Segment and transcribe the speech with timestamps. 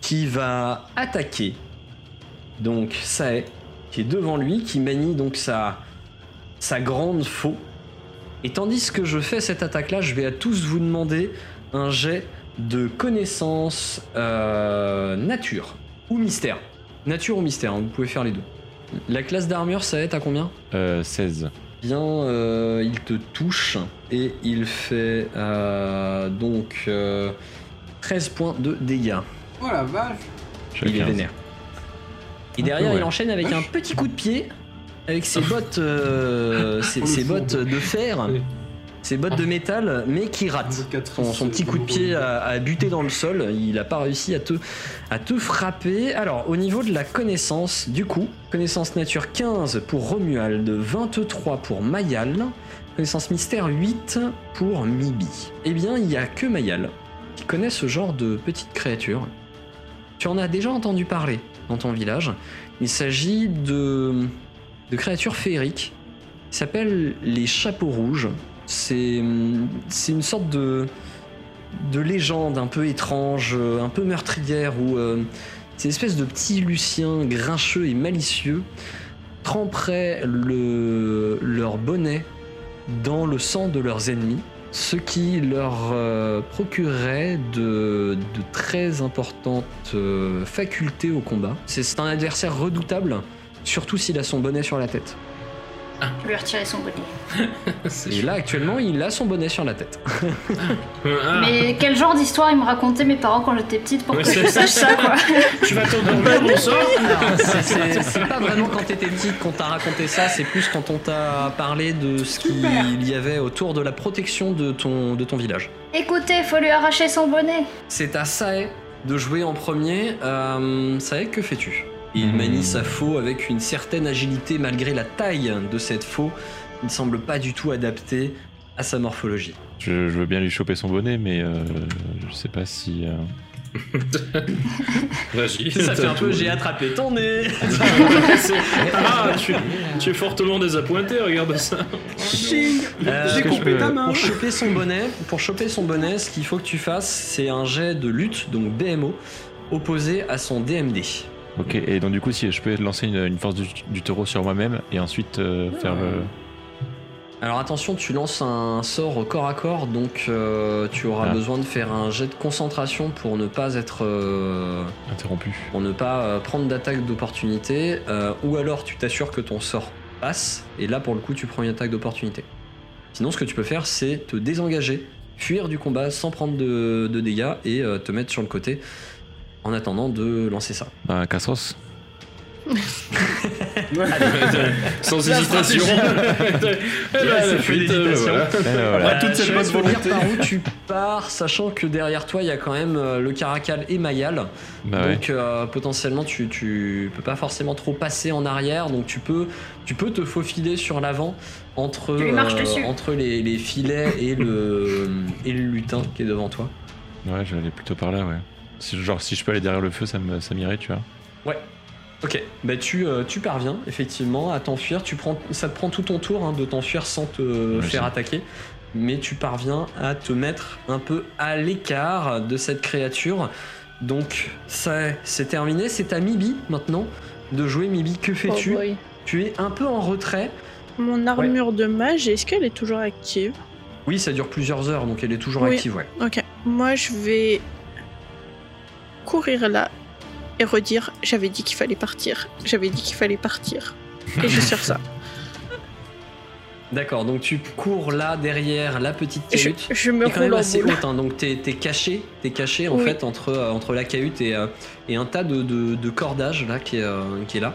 [0.00, 1.54] qui va attaquer.
[2.60, 3.44] Donc Sae
[3.90, 5.78] qui est devant lui, qui manie donc sa,
[6.58, 7.56] sa grande faux.
[8.42, 11.30] Et tandis que je fais cette attaque-là, je vais à tous vous demander
[11.72, 12.26] un jet
[12.58, 15.76] de connaissance euh, nature
[16.10, 16.58] ou mystère.
[17.06, 18.42] Nature ou mystère, hein, vous pouvez faire les deux.
[19.08, 20.50] La classe d'armure, ça est à combien?
[20.74, 21.50] Euh, 16.
[21.82, 23.78] Bien, euh, il te touche
[24.10, 27.30] et il fait euh, donc euh,
[28.04, 29.16] 13 points de dégâts.
[29.62, 30.18] Oh la vache
[30.74, 31.08] Je Il est 15.
[31.08, 31.30] vénère.
[32.58, 32.98] Et derrière, ouais.
[32.98, 34.50] il enchaîne avec un petit coup de pied,
[35.08, 38.28] avec ses bottes, euh, ses, bottes de fer,
[39.00, 40.86] ses bottes de métal, mais qui ratent.
[41.14, 44.00] Son, son petit coup de pied a, a buté dans le sol, il n'a pas
[44.00, 44.52] réussi à te,
[45.10, 46.12] à te frapper.
[46.12, 51.80] Alors, au niveau de la connaissance, du coup, connaissance nature 15 pour Romuald, 23 pour
[51.80, 52.36] Mayal,
[52.96, 54.20] connaissance mystère 8
[54.52, 55.50] pour Mibi.
[55.64, 56.90] Eh bien, il n'y a que Mayal
[57.36, 59.26] qui connaît ce genre de petite créature.
[60.18, 62.32] Tu en as déjà entendu parler dans ton village.
[62.80, 64.26] Il s'agit de,
[64.92, 65.92] créatures féeriques
[66.50, 68.28] qui s'appellent les chapeaux rouges.
[68.66, 69.68] C'est une
[70.22, 70.86] sorte de,
[71.92, 75.22] de légende un peu étrange, un peu meurtrière, où euh,
[75.76, 78.62] ces espèces de petits luciens grincheux et malicieux
[79.42, 82.24] tremperaient le, leur bonnet
[83.02, 84.40] dans le sang de leurs ennemis,
[84.74, 88.18] ce qui leur euh, procurerait de,
[88.52, 91.56] très importantes euh, facultés au combat.
[91.66, 93.20] C'est un adversaire redoutable,
[93.62, 95.16] surtout s'il a son bonnet sur la tête.
[96.22, 97.48] Je lui ai retiré son bonnet.
[98.10, 99.98] Et là, actuellement, il a son bonnet sur la tête.
[101.04, 101.40] Ah.
[101.40, 104.30] Mais quel genre d'histoire ils me racontaient mes parents quand j'étais petite pour Ouais, que
[104.30, 105.14] je sache ça, quoi.
[105.66, 106.72] Tu vas t'endormir, mon sang
[108.00, 111.52] c'est pas vraiment quand t'étais petite qu'on t'a raconté ça, c'est plus quand on t'a
[111.56, 115.70] parlé de ce qu'il y avait autour de la protection de ton, de ton village.
[115.92, 117.64] Écoutez, faut lui arracher son bonnet.
[117.88, 118.68] C'est à Sae
[119.04, 120.16] de jouer en premier.
[120.22, 121.84] Euh, Sae, que fais-tu?
[122.14, 122.36] Il Hmm.
[122.36, 126.30] manie sa faux avec une certaine agilité malgré la taille de cette faux.
[126.82, 128.34] Il ne semble pas du tout adapté
[128.76, 129.54] à sa morphologie.
[129.78, 131.54] Je, je veux bien lui choper son bonnet, mais euh,
[132.28, 133.04] je sais pas si.
[133.04, 133.12] euh,
[135.34, 135.70] Vas-y.
[135.70, 137.42] Ça fait un peu j'ai attrapé ton nez
[138.94, 139.54] Ah, tu,
[139.98, 141.78] tu es fortement désappointé, regarde ça.
[141.78, 146.58] Euh, J'ai coupé ta Pour choper son bonnet, pour choper son bonnet, ce qu'il faut
[146.58, 149.14] que tu fasses, c'est un jet de lutte, donc BMO,
[149.72, 150.98] opposé à son DMD.
[151.58, 154.26] Ok, et donc du coup, si je peux lancer une, une force du, du taureau
[154.26, 156.22] sur moi-même et ensuite euh, faire le.
[157.42, 161.32] Alors attention, tu lances un sort au corps à corps, donc euh, tu auras Ah.
[161.34, 164.82] besoin de faire un jet de concentration pour ne pas être, euh,
[165.12, 165.54] interrompu.
[165.70, 169.90] pour ne pas euh, prendre d'attaque d'opportunité, euh, ou alors tu t'assures que ton sort
[170.22, 172.44] passe, et là pour le coup tu prends une attaque d'opportunité.
[173.12, 175.06] Sinon, ce que tu peux faire, c'est te désengager,
[175.36, 178.80] fuir du combat sans prendre de, de dégâts et euh, te mettre sur le côté
[179.64, 180.86] en attendant de lancer ça.
[181.06, 181.74] Bah, Castros
[185.02, 185.84] Sans hésitation.
[185.86, 186.76] Eh ben,
[187.90, 190.08] euh, toute cette je bonne vais te dire volonté.
[190.10, 193.32] par où tu pars, sachant que derrière toi, il y a quand même euh, le
[193.32, 194.46] Caracal et Mayal.
[194.84, 195.14] Bah ouais.
[195.14, 198.88] donc euh, potentiellement, tu, tu peux pas forcément trop passer en arrière.
[198.88, 199.46] Donc tu peux,
[199.84, 201.34] tu peux te faufiler sur l'avant
[201.76, 205.10] entre, euh, entre les filets et le,
[205.44, 206.68] et le lutin qui est devant toi.
[207.26, 208.36] Ouais, j'allais plutôt par là, ouais.
[208.78, 211.00] Si, genre, si je peux aller derrière le feu, ça me- ça m'irait, tu vois.
[212.22, 215.02] Ok, bah tu, euh, tu parviens effectivement à t'enfuir.
[215.02, 218.40] Tu prends, ça te prend tout ton tour hein, de t'enfuir sans te faire attaquer,
[218.94, 223.50] mais tu parviens à te mettre un peu à l'écart de cette créature.
[224.00, 225.90] Donc ça, c'est terminé.
[225.90, 227.06] C'est à Mibi maintenant
[227.52, 227.88] de jouer.
[227.88, 228.96] Mibi, que fais-tu Oh boy.
[229.26, 230.50] Tu es un peu en retrait.
[230.96, 233.52] Mon armure de mage, est-ce qu'elle est toujours active?
[234.06, 235.74] Oui, ça dure plusieurs heures, donc elle est toujours Oui.
[235.74, 236.06] active, ouais.
[236.22, 236.42] Ok.
[236.64, 237.60] Moi, je vais
[239.24, 239.90] courir là
[240.58, 242.48] et redire j'avais dit qu'il fallait partir.
[242.64, 243.94] J'avais dit qu'il fallait partir.
[244.42, 244.98] Et je sur ça.
[246.92, 249.86] D'accord, donc tu cours là derrière la petite Et je, cahute.
[249.90, 252.50] je me est quand même roule en assez haute, hein, donc t'es es caché, t'es
[252.50, 253.04] caché en Oui.
[253.04, 254.66] fait entre, euh, entre la cahute et, euh,
[255.08, 257.74] et un tas de, de, de cordage là qui est, euh, qui est là.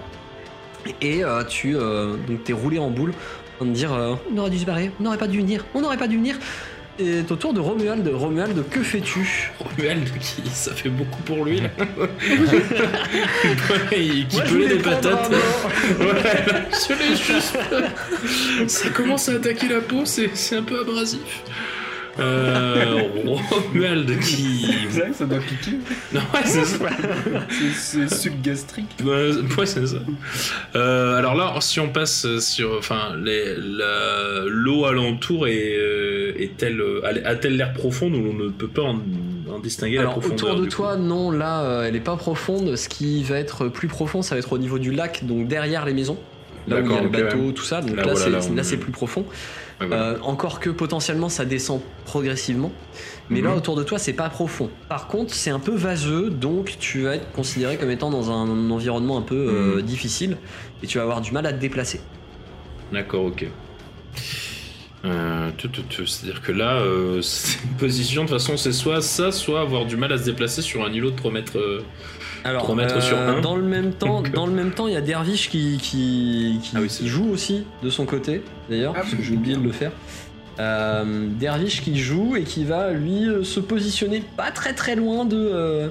[1.01, 3.91] Et tu donc t'es roulé en boule en train de dire
[4.33, 6.37] on aurait dû se barrer, on n'aurait pas dû venir, on n'aurait pas dû venir.
[6.99, 8.07] Est au tour de Romuald.
[8.07, 9.51] Romuald, que fais-tu?
[9.59, 11.69] Romuald, qui, ça fait beaucoup pour lui là.
[13.95, 15.31] Il qui pelait des patates.
[15.99, 17.57] Ouais, je juste.
[18.67, 21.43] Ça commence à attaquer la peau, c'est un peu abrasif.
[22.19, 23.01] Euh,
[23.49, 24.65] Romuald qui.
[24.89, 25.77] C'est vrai que ça doit piquer.
[26.13, 26.77] Non, ouais, c'est ça.
[27.77, 28.89] C'est- suc gastrique.
[29.03, 29.97] Ouais, ouais, c'est ça.
[30.75, 37.01] Euh, alors là, si on passe sur, enfin, la- l'eau alentour est, euh, est-elle, euh,
[37.25, 38.99] a-t-elle l'air profonde ou on ne peut pas en,
[39.53, 42.75] en distinguer la Alors profondeur autour de toi, non, là, euh, elle est pas profonde.
[42.75, 45.85] Ce qui va être plus profond, ça va être au niveau du lac, donc derrière
[45.85, 46.17] les maisons.
[46.67, 47.53] Là où il y a le bateau, ouais.
[47.53, 47.81] tout ça.
[47.81, 49.25] Donc Là, là, voilà, c'est, là, on là, est- c'est plus profond.
[49.79, 50.03] Coup Ouais, voilà.
[50.03, 52.71] Euh, encore que potentiellement ça descend progressivement.
[53.29, 53.57] Mais là Mhm.
[53.57, 54.69] autour de toi c'est pas profond.
[54.89, 58.69] Par contre c'est un peu vaseux donc tu vas être considéré comme étant dans un
[58.71, 59.81] environnement un peu euh, Mhm.
[59.83, 60.37] difficile
[60.83, 62.01] et tu vas avoir du mal à te déplacer.
[62.91, 63.45] D'accord, ok.
[65.05, 66.81] Euh, C'est-à-dire que là,
[67.21, 70.23] c'est une position, de toute façon, c'est soit ça, soit avoir du mal à se
[70.25, 71.57] déplacer sur un îlot de 3 mètres.
[72.45, 73.41] Euh, Alors Trois mètres sur un.
[73.41, 76.59] dans le même temps, Donc, dans le même temps il y a Dervish qui, qui,
[76.63, 79.55] qui, Ah oui, qui joue aussi de son côté d'ailleurs Ah parce que j'ai oublié
[79.55, 79.91] de le faire.
[80.59, 85.23] Euh, Dervish qui joue et qui va lui euh, se positionner pas très très loin
[85.23, 85.87] de, euh,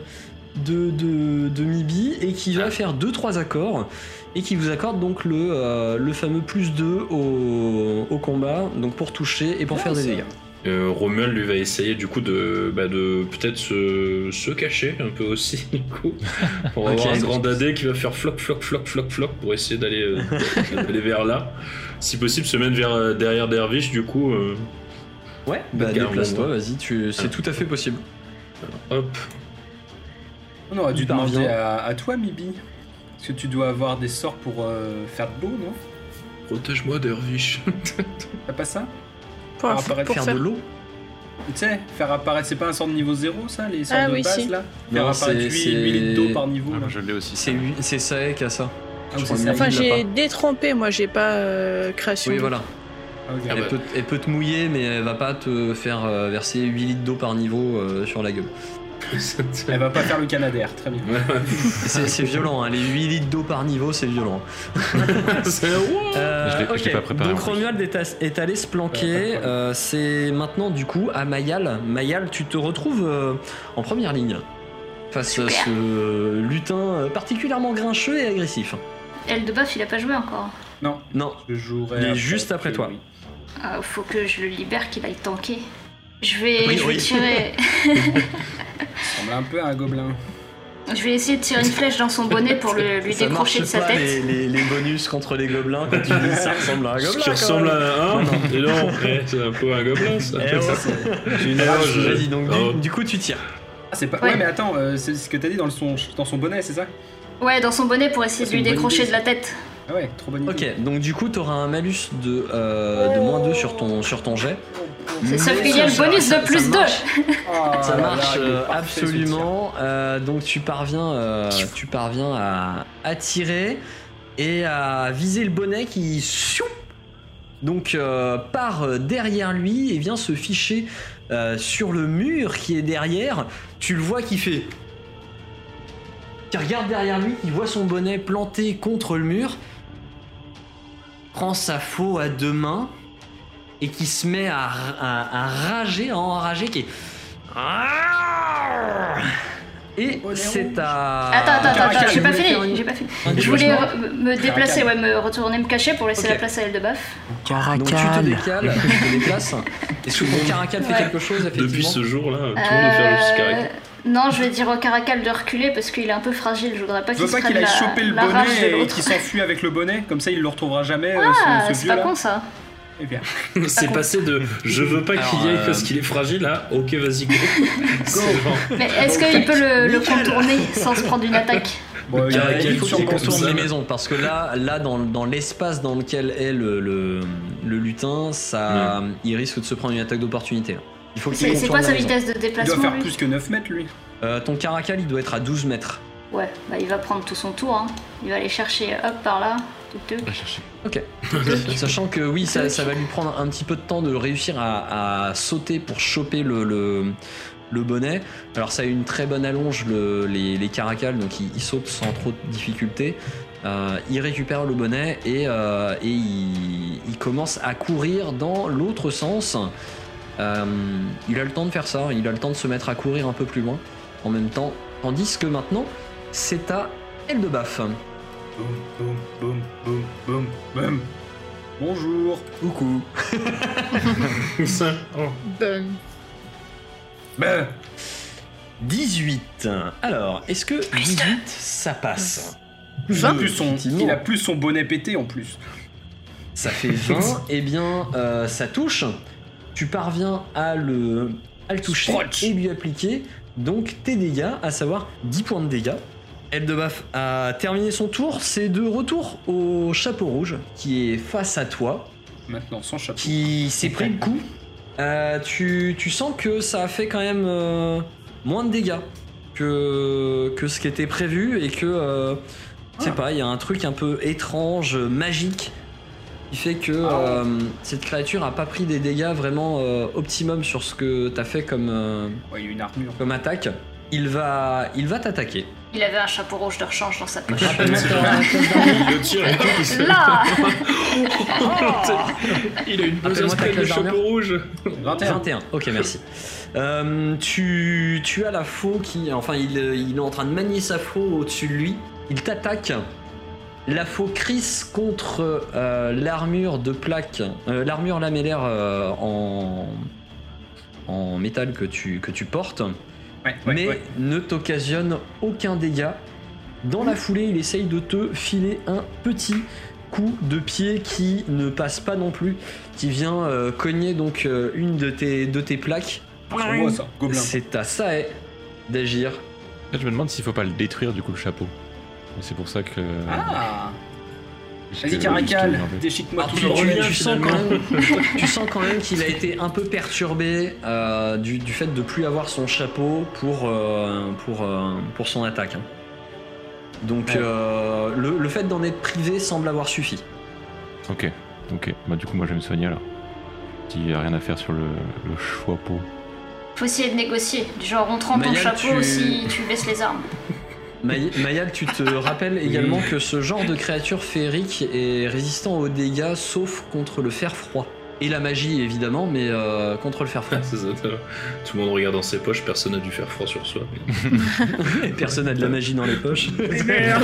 [0.66, 2.70] de, de, de Mibi et qui va Ah.
[2.70, 3.88] faire 2-3 accords
[4.34, 8.94] et qui vous accorde donc le, euh, le fameux plus 2 au, au combat donc
[8.94, 10.24] pour toucher et pour faire des dégâts.
[10.66, 15.08] Euh, Romuald lui va essayer du coup de, bah, de peut-être se, se cacher un
[15.08, 16.14] peu aussi du coup
[16.74, 19.78] pour avoir un grand dadé qui va faire floc floc floc floc floc pour essayer
[19.78, 20.20] d'aller euh,
[20.82, 21.52] d'aller vers là.
[22.00, 24.56] Si possible se mettre vers euh, derrière Dervish du coup euh,
[25.46, 27.12] Ouais, bah déplace-toi, bon, vas-y, tu...
[27.12, 27.28] c'est Ah.
[27.28, 27.98] tout à fait possible.
[28.90, 29.16] hop.
[30.70, 32.50] On aurait dû demander à toi, Mibi.
[33.16, 35.72] Parce que tu dois avoir des sorts pour euh, faire de l'eau, non?
[36.46, 37.60] Protège-moi Dervish.
[38.46, 38.86] T'as pas ça?
[39.58, 40.56] Pour, à pour faire, faire, de l'eau
[41.48, 44.08] Tu sais, faire apparaître, c'est pas un sort de niveau 0 ça, les sorts Ah
[44.08, 44.48] de oui, base si.
[44.48, 44.62] là
[44.92, 46.70] Non, Faire apparaître c'est- 8, c'est- litres d'eau par niveau.
[46.70, 46.80] Ah, là.
[46.80, 47.36] moi, je l'ai aussi.
[47.80, 48.70] C'est Sae qui a ça.
[49.12, 49.50] Ah, oui, ça.
[49.50, 52.32] Enfin, j'ai détrempé, moi, j'ai pas euh, création.
[52.32, 52.60] Oui, voilà.
[53.30, 53.66] Ah Elle, bah.
[53.68, 57.00] peut, elle peut te mouiller, mais elle va pas te faire euh, verser 8 litres
[57.04, 58.44] d'eau par niveau euh, sur la gueule.
[59.68, 61.00] Elle va pas faire le Canadair, très bien.
[61.86, 64.40] C'est c'est violent, hein, les 8 litres d'eau par niveau, c'est violent.
[65.44, 66.00] c'est wow.
[66.16, 67.40] Euh, Je l'ai- je l'ai ok, pas préparé, Donc.
[67.40, 69.36] Romuald est, allé se planquer.
[69.36, 71.78] euh, c'est maintenant du coup à Mayal.
[71.86, 73.34] Mayal, tu te retrouves euh,
[73.76, 74.38] en première ligne
[75.10, 78.74] face à ce lutin euh, particulièrement grincheux et agressif.
[79.26, 80.48] Elle de baf, il a pas joué encore.
[80.82, 81.98] Non, Non, je jouerai.
[82.02, 82.88] Il est juste après toi.
[82.90, 82.98] oui.
[83.62, 85.58] Ah, faut que je le libère, qu'il aille tanker.
[86.22, 86.96] Je vais, Oui, je vais oui.
[86.96, 87.52] tirer.
[87.84, 90.08] Ça ressemble un peu à un gobelin.
[90.92, 93.60] je vais essayer de tirer une flèche dans son bonnet pour le, lui ça décrocher
[93.60, 93.98] de sa pas tête.
[93.98, 97.06] les, les- les bonus contre les gobelins quand tu dis ça ressemble à un Ce
[97.06, 97.18] gobelin.
[97.20, 97.76] qui quand ressemble même.
[97.76, 98.22] à un
[98.52, 101.36] et non eh, c'est un peu un gobelin ça Eh.
[101.42, 102.72] J'ai une Vas-y, donc Oh.
[102.72, 103.38] du, du coup tu tires.
[103.92, 104.18] Ah, c'est pas.
[104.18, 104.30] Ouais.
[104.32, 105.94] Ouais, mais attends, euh, c'est ce que t'as dit dans, le son...
[106.16, 106.86] dans son bonnet, c'est ça?
[107.40, 109.54] Ouais, dans son bonnet pour essayer de lui décrocher idée, de la tête.
[109.88, 110.52] Ah ouais, trop bonne idée.
[110.76, 114.22] Ok, donc du coup t'auras un malus de, euh, de moins 2 sur ton, sur
[114.22, 114.56] ton jet.
[115.24, 116.70] C'est sauf qu'il y a le bonus ça- de plus ça 2.
[116.78, 117.02] marche.
[117.52, 119.72] Ah Ça marche euh, absolument.
[119.78, 123.78] Euh, donc tu parviens, euh, tu parviens à, à tirer
[124.36, 126.24] et à viser le bonnet qui
[127.62, 130.86] donc euh, part derrière lui et vient se ficher
[131.32, 133.46] euh, sur le mur qui est derrière.
[133.80, 134.62] Tu le vois qui fait.
[136.50, 139.56] Qui regarde derrière lui, qui voit son bonnet planté contre le mur,
[141.34, 142.88] prend sa faux à deux mains
[143.80, 144.68] et qui se met à,
[145.00, 146.86] à- à rager, à enrager, qui est.
[150.00, 151.28] Et c'est à.
[151.30, 153.10] Attends, attends, attends, Caracal, attends, j'ai pas fini, j'ai pas fini.
[153.36, 153.68] Je voulais
[154.14, 155.10] me déplacer, ouais, Caracal.
[155.12, 156.98] me retourner me cacher pour laisser la place à elle de baf.
[157.48, 159.54] Donc tu te décales, tu te déplaces.
[160.06, 160.98] Est-ce que caracal fait Ouais.
[160.98, 163.70] quelque chose effectivement depuis ce jour-là tout le monde faire juste Euh, caractère
[164.06, 166.72] Non, je vais dire au Caracal de reculer parce qu'il est un peu fragile.
[166.76, 168.46] Je voudrais pas qu'il veux se pas prenne qu'il aille la, choper le la rage
[168.48, 168.94] de bonnet et l'autre.
[168.94, 170.04] qu'il s'enfuit avec le bonnet?
[170.08, 172.40] Comme ça, il le retrouvera jamais, euh, Ah, ce, ce c'est pas là con ça.
[173.00, 173.20] Eh bien.
[173.68, 176.94] c'est passé de je veux pas qu'il y aille parce qu'il est fragile à ok
[176.94, 177.34] vas-y go
[178.78, 181.68] Mais est-ce qu'il peut le, le contourner sans se prendre une attaque
[182.08, 185.26] Bon, il a- faut qu'il chance contourne les maisons parce que là, là dans, dans
[185.26, 187.20] l'espace dans lequel est le, le,
[187.66, 190.72] le lutin, ça, il risque de se prendre une attaque d'opportunité.
[190.74, 190.80] là.
[191.16, 193.26] Il faut qu'il C'est quoi sa vitesse de Il doit déplacement faire lui plus que
[193.26, 193.86] 9 mètres, lui.
[194.22, 196.00] Euh, ton caracal, il doit être à 12 mètres.
[196.32, 197.74] Ouais, bah il va prendre tout son tour.
[197.76, 197.86] Hein.
[198.24, 199.56] Il va aller chercher hop par là.
[200.84, 201.02] Ok.
[201.76, 204.58] Sachant que oui, ça, ça va lui prendre un petit peu de temps de réussir
[204.58, 207.12] à, à sauter pour choper le, le,
[207.70, 208.20] le bonnet.
[208.56, 211.86] Alors ça a une très bonne allonge le- les, les caracals, donc il, il saute
[211.86, 213.16] sans trop de difficulté.
[213.64, 219.10] Euh, il récupère le bonnet et, euh, et il, il commence à courir dans l'autre
[219.10, 219.56] sens.
[220.38, 220.64] Euh,
[221.28, 222.94] il a le temps de faire ça, il a le temps de se mettre à
[222.94, 223.78] courir un peu plus loin
[224.24, 224.72] en même temps.
[225.02, 225.84] Tandis que maintenant,
[226.30, 226.88] c'est à
[227.28, 227.80] Eldebaf.
[228.58, 228.66] Boum,
[228.98, 231.00] boum, boum, boum, boum, boum.
[231.80, 232.40] Bonjour.
[232.58, 233.00] Coucou.
[234.66, 234.94] Ça.
[235.16, 235.28] Oh.
[235.60, 235.84] Ben,
[237.38, 237.68] Ben,
[238.82, 239.68] 18.
[240.02, 242.58] Alors, est-ce que 18 ça passe?
[243.08, 245.56] Il a, plus son, il a plus son bonnet pété en plus.
[246.54, 249.04] Ça fait 20, et bien euh, ça touche.
[249.74, 251.30] Tu parviens à le,
[251.68, 252.42] à le toucher Sprotch.
[252.42, 253.22] et lui appliquer
[253.56, 255.94] donc tes dégâts, à savoir 10 points de dégâts.
[256.50, 261.64] Eldebaf a terminé son tour, c'est de retour au chapeau rouge qui est face à
[261.66, 262.08] toi,
[262.48, 263.18] Maintenant, sans chapeau.
[263.18, 264.38] qui s'est pris le coup.
[264.98, 268.00] Euh, tu, tu sens que ça a fait quand même euh,
[268.44, 268.96] moins de dégâts
[269.54, 272.34] que, que ce qui était prévu et que, euh,
[272.98, 273.16] je sais Ah.
[273.16, 275.70] pas, il y a un truc un peu étrange, magique,
[276.50, 277.44] qui fait que Ah.
[277.82, 279.80] cette créature a pas pris des dégâts vraiment
[280.14, 281.90] optimum sur ce que t'as fait comme,
[282.52, 283.12] Ouais, une armure.
[283.18, 283.68] comme attaque.
[284.10, 285.66] Il va, il va t'attaquer.
[285.94, 287.60] Il avait un chapeau rouge de rechange dans sa poche.
[287.60, 289.66] Ta- Il le tire et tout.
[289.78, 290.42] il se- Là
[292.86, 294.54] Il a une besace de chapeau rouge.
[295.02, 295.32] 21.
[295.34, 296.20] 21, ok merci.
[296.76, 299.32] Euh, tu, tu as la faux qui.
[299.32, 301.96] Enfin, il, il est en train de manier sa faux au-dessus de lui.
[302.30, 302.92] Il t'attaque.
[303.86, 309.86] La faux crisse contre euh, l'armure de plaque, euh, l'armure lamellaire euh, en,
[311.06, 312.82] en métal que tu, que tu portes,
[313.66, 314.02] Ouais, mais ouais.
[314.18, 316.16] ne t'occasionne aucun dégât.
[316.84, 319.56] Dans la foulée, il essaye de te filer un petit
[320.10, 322.56] coup de pied qui ne passe pas non plus,
[322.96, 326.22] qui vient euh, cogner donc euh, une de tes, de tes plaques.
[326.90, 327.06] Ça.
[327.32, 328.24] C'est à Sae
[328.88, 329.32] d'agir.
[329.92, 331.66] Je me demande s'il faut pas le détruire du coup le chapeau.
[332.40, 333.00] C'est pour ça que.
[333.30, 333.90] Ah
[335.02, 335.96] Vas-y, Caracal, un peu.
[335.98, 337.80] déchique-moi Alors, tout tu, le tu- sens quand même,
[338.38, 342.00] tu sens quand même qu'il a été un peu perturbé euh, du, du fait de
[342.02, 345.74] plus avoir son chapeau pour, euh, pour, euh, pour son attaque.
[345.74, 345.80] hein.
[347.02, 347.34] Donc Ouais.
[347.36, 350.22] euh, le, le fait d'en être privé semble avoir suffi.
[351.10, 351.30] Ok,
[351.72, 351.94] ok.
[352.08, 353.00] Bah, du coup, moi je vais me soigner alors.
[353.94, 354.80] Il n'y a rien à faire sur le,
[355.26, 356.00] le chapeau.
[356.76, 357.66] Faut essayer de négocier.
[357.78, 360.20] Du genre, on te rend ton Mayal, chapeau tu- si tu baisses les armes.
[361.04, 365.88] May- Mayal, tu te rappelles également que ce genre de créature féerique est résistant aux
[365.88, 367.86] dégâts sauf contre le fer froid.
[368.20, 370.58] Et la magie évidemment, mais euh, contre le fer froid.
[370.62, 371.08] C'est ça, ça.
[371.64, 373.82] Tout le monde regarde dans ses poches, personne n'a dû faire froid sur soi.
[375.16, 376.48] Personne n'a de la magie dans les poches.
[376.86, 377.22] Merde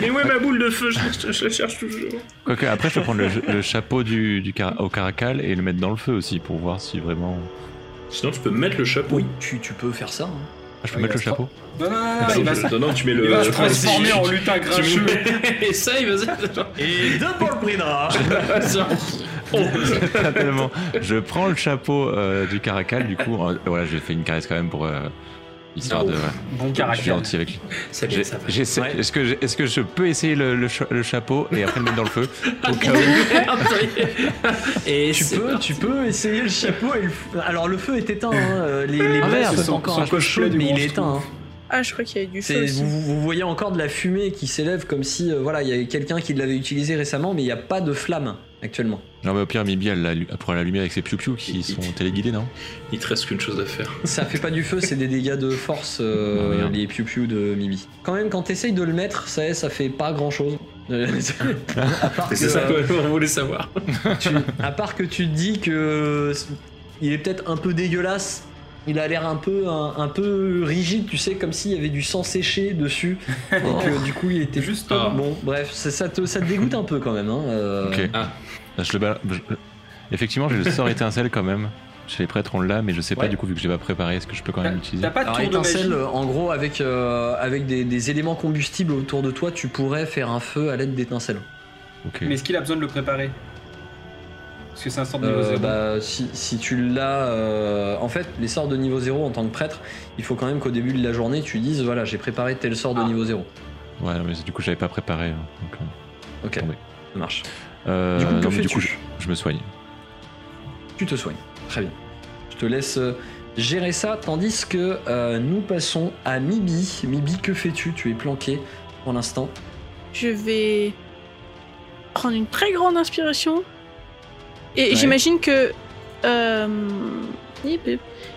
[0.00, 0.98] Mais ouais, ma boule de feu, je,
[1.28, 2.10] je- je la cherche toujours.
[2.44, 5.80] Quoique, après, je peux prendre le, le chapeau du, du au caracal et le mettre
[5.80, 7.36] dans le feu aussi pour voir si vraiment.
[8.10, 9.16] Sinon, tu peux mettre le chapeau.
[9.16, 10.24] Oui, tu, tu peux faire ça.
[10.24, 10.63] hein.
[10.84, 11.48] Ah, je peux Ouais, mettre le chapeau
[11.80, 13.24] Non, non, non, non, Bah, il va non, se- non, non, tu mets le.
[13.24, 15.06] il va se transformer en lutin grincheux.
[15.62, 16.28] Essaye, vas-y.
[16.78, 18.08] Et deux pour le prix de rat.
[20.34, 20.70] Tellement.
[21.00, 24.46] Je prends le chapeau euh, du caracal, du coup, euh, voilà, j'ai fait une caresse
[24.46, 24.84] quand même pour.
[24.86, 25.00] euh,
[25.76, 26.12] histoire de.
[26.12, 26.18] Bon
[26.60, 27.04] je suis caracal.
[27.04, 27.60] gentil avec lui.
[27.90, 28.42] Ça J'ai- va, ça va.
[28.48, 28.96] j'essaie- Ouais.
[28.98, 31.80] Est-ce que, j'ai- est-ce que je peux essayer le, le cha- le chapeau et après
[31.80, 32.28] le mettre dans le feu
[32.70, 32.96] au cas où
[34.86, 35.66] Et Tu peux, parti.
[35.66, 38.86] tu peux essayer le chapeau et le f- Alors le feu est éteint, hein, euh,
[38.86, 41.14] les, les Ah, braises merde, sont son- encore un peu du mais il est éteint.
[41.16, 41.22] hein.
[41.70, 42.82] Ah, je crois qu'il y a du feu C'est- aussi.
[42.84, 45.72] Vous, vous voyez encore de la fumée qui s'élève comme si euh, voilà, il y
[45.72, 49.00] avait quelqu'un qui l'avait utilisé récemment, mais il n'y a pas de flamme actuellement.
[49.24, 52.46] Non, mais au pire, Mibi, elle, pourra l'allumer avec ses piou-piou qui sont téléguidés, non?
[52.92, 53.90] Il te reste qu'une chose à faire.
[54.04, 56.74] Ça fait pas du feu, c'est des dégâts de force, euh, merde.
[56.74, 57.86] les piou-piou de Mibi.
[58.02, 60.56] Quand même, quand t'essayes de le mettre, ça, ça fait pas grand chose.
[60.90, 63.70] à part que, C'est ça qu'on voulait savoir.
[64.20, 64.28] tu-
[64.62, 66.32] à part que tu te dis que
[67.00, 68.44] il est peut-être un peu dégueulasse.
[68.86, 71.88] Il a l'air un peu un, un peu rigide, tu sais, comme s'il y avait
[71.88, 73.16] du sang séché dessus,
[73.52, 74.88] et que du coup il était juste.
[74.90, 75.10] Ah.
[75.16, 77.30] Bon, bref, ça, ça te, ça te dégoûte un peu quand même.
[77.30, 78.10] Hein, euh, Ok.
[78.12, 78.28] Ah.
[78.76, 79.54] Là, je le je-
[80.12, 81.70] Effectivement, j'ai le sort étincelle quand même.
[82.06, 83.78] Chez les prêtres, on l'a, mais je sais pas du coup, vu que j'ai pas
[83.78, 85.88] préparé, est-ce que je peux quand même l'utiliser T'as pas de Alors tour de étincelle,
[85.88, 89.68] magie euh, en gros, avec, euh, avec des, des éléments combustibles autour de toi, tu
[89.68, 91.40] pourrais faire un feu à l'aide d'étincelles.
[92.06, 92.18] Ok.
[92.20, 93.30] Mais est-ce qu'il a besoin de le préparer?
[94.74, 95.58] Parce que c'est un sort de niveau Euh, zéro.
[95.60, 97.26] bah, si, si tu l'as.
[97.28, 99.80] euh, en fait, les sorts de niveau 0 en tant que prêtre,
[100.18, 102.74] il faut quand même qu'au début de la journée, tu dises voilà, j'ai préparé tel
[102.76, 103.04] sort de Ah.
[103.06, 103.44] niveau 0.
[104.02, 105.28] Ouais, non, mais du coup, j'avais pas préparé.
[105.28, 106.74] hein, donc, euh, Ok, Tombé.
[107.12, 107.42] ça marche.
[107.86, 108.88] euh, Du coup, que non, mais du fais-tu coup, je,
[109.20, 109.60] je me soigne.
[110.98, 111.36] Tu te soignes.
[111.68, 111.90] Très bien.
[112.50, 113.12] Je te laisse euh,
[113.56, 117.02] gérer ça, tandis que euh, nous passons à Mibi.
[117.06, 117.92] Mibi, que fais-tu?
[117.92, 118.60] Tu es planqué
[119.04, 119.48] pour l'instant.
[120.12, 120.92] Je vais
[122.12, 123.62] prendre une très grande inspiration.
[124.76, 124.94] Et Ouais.
[124.96, 125.72] j'imagine que.
[126.24, 126.68] euh.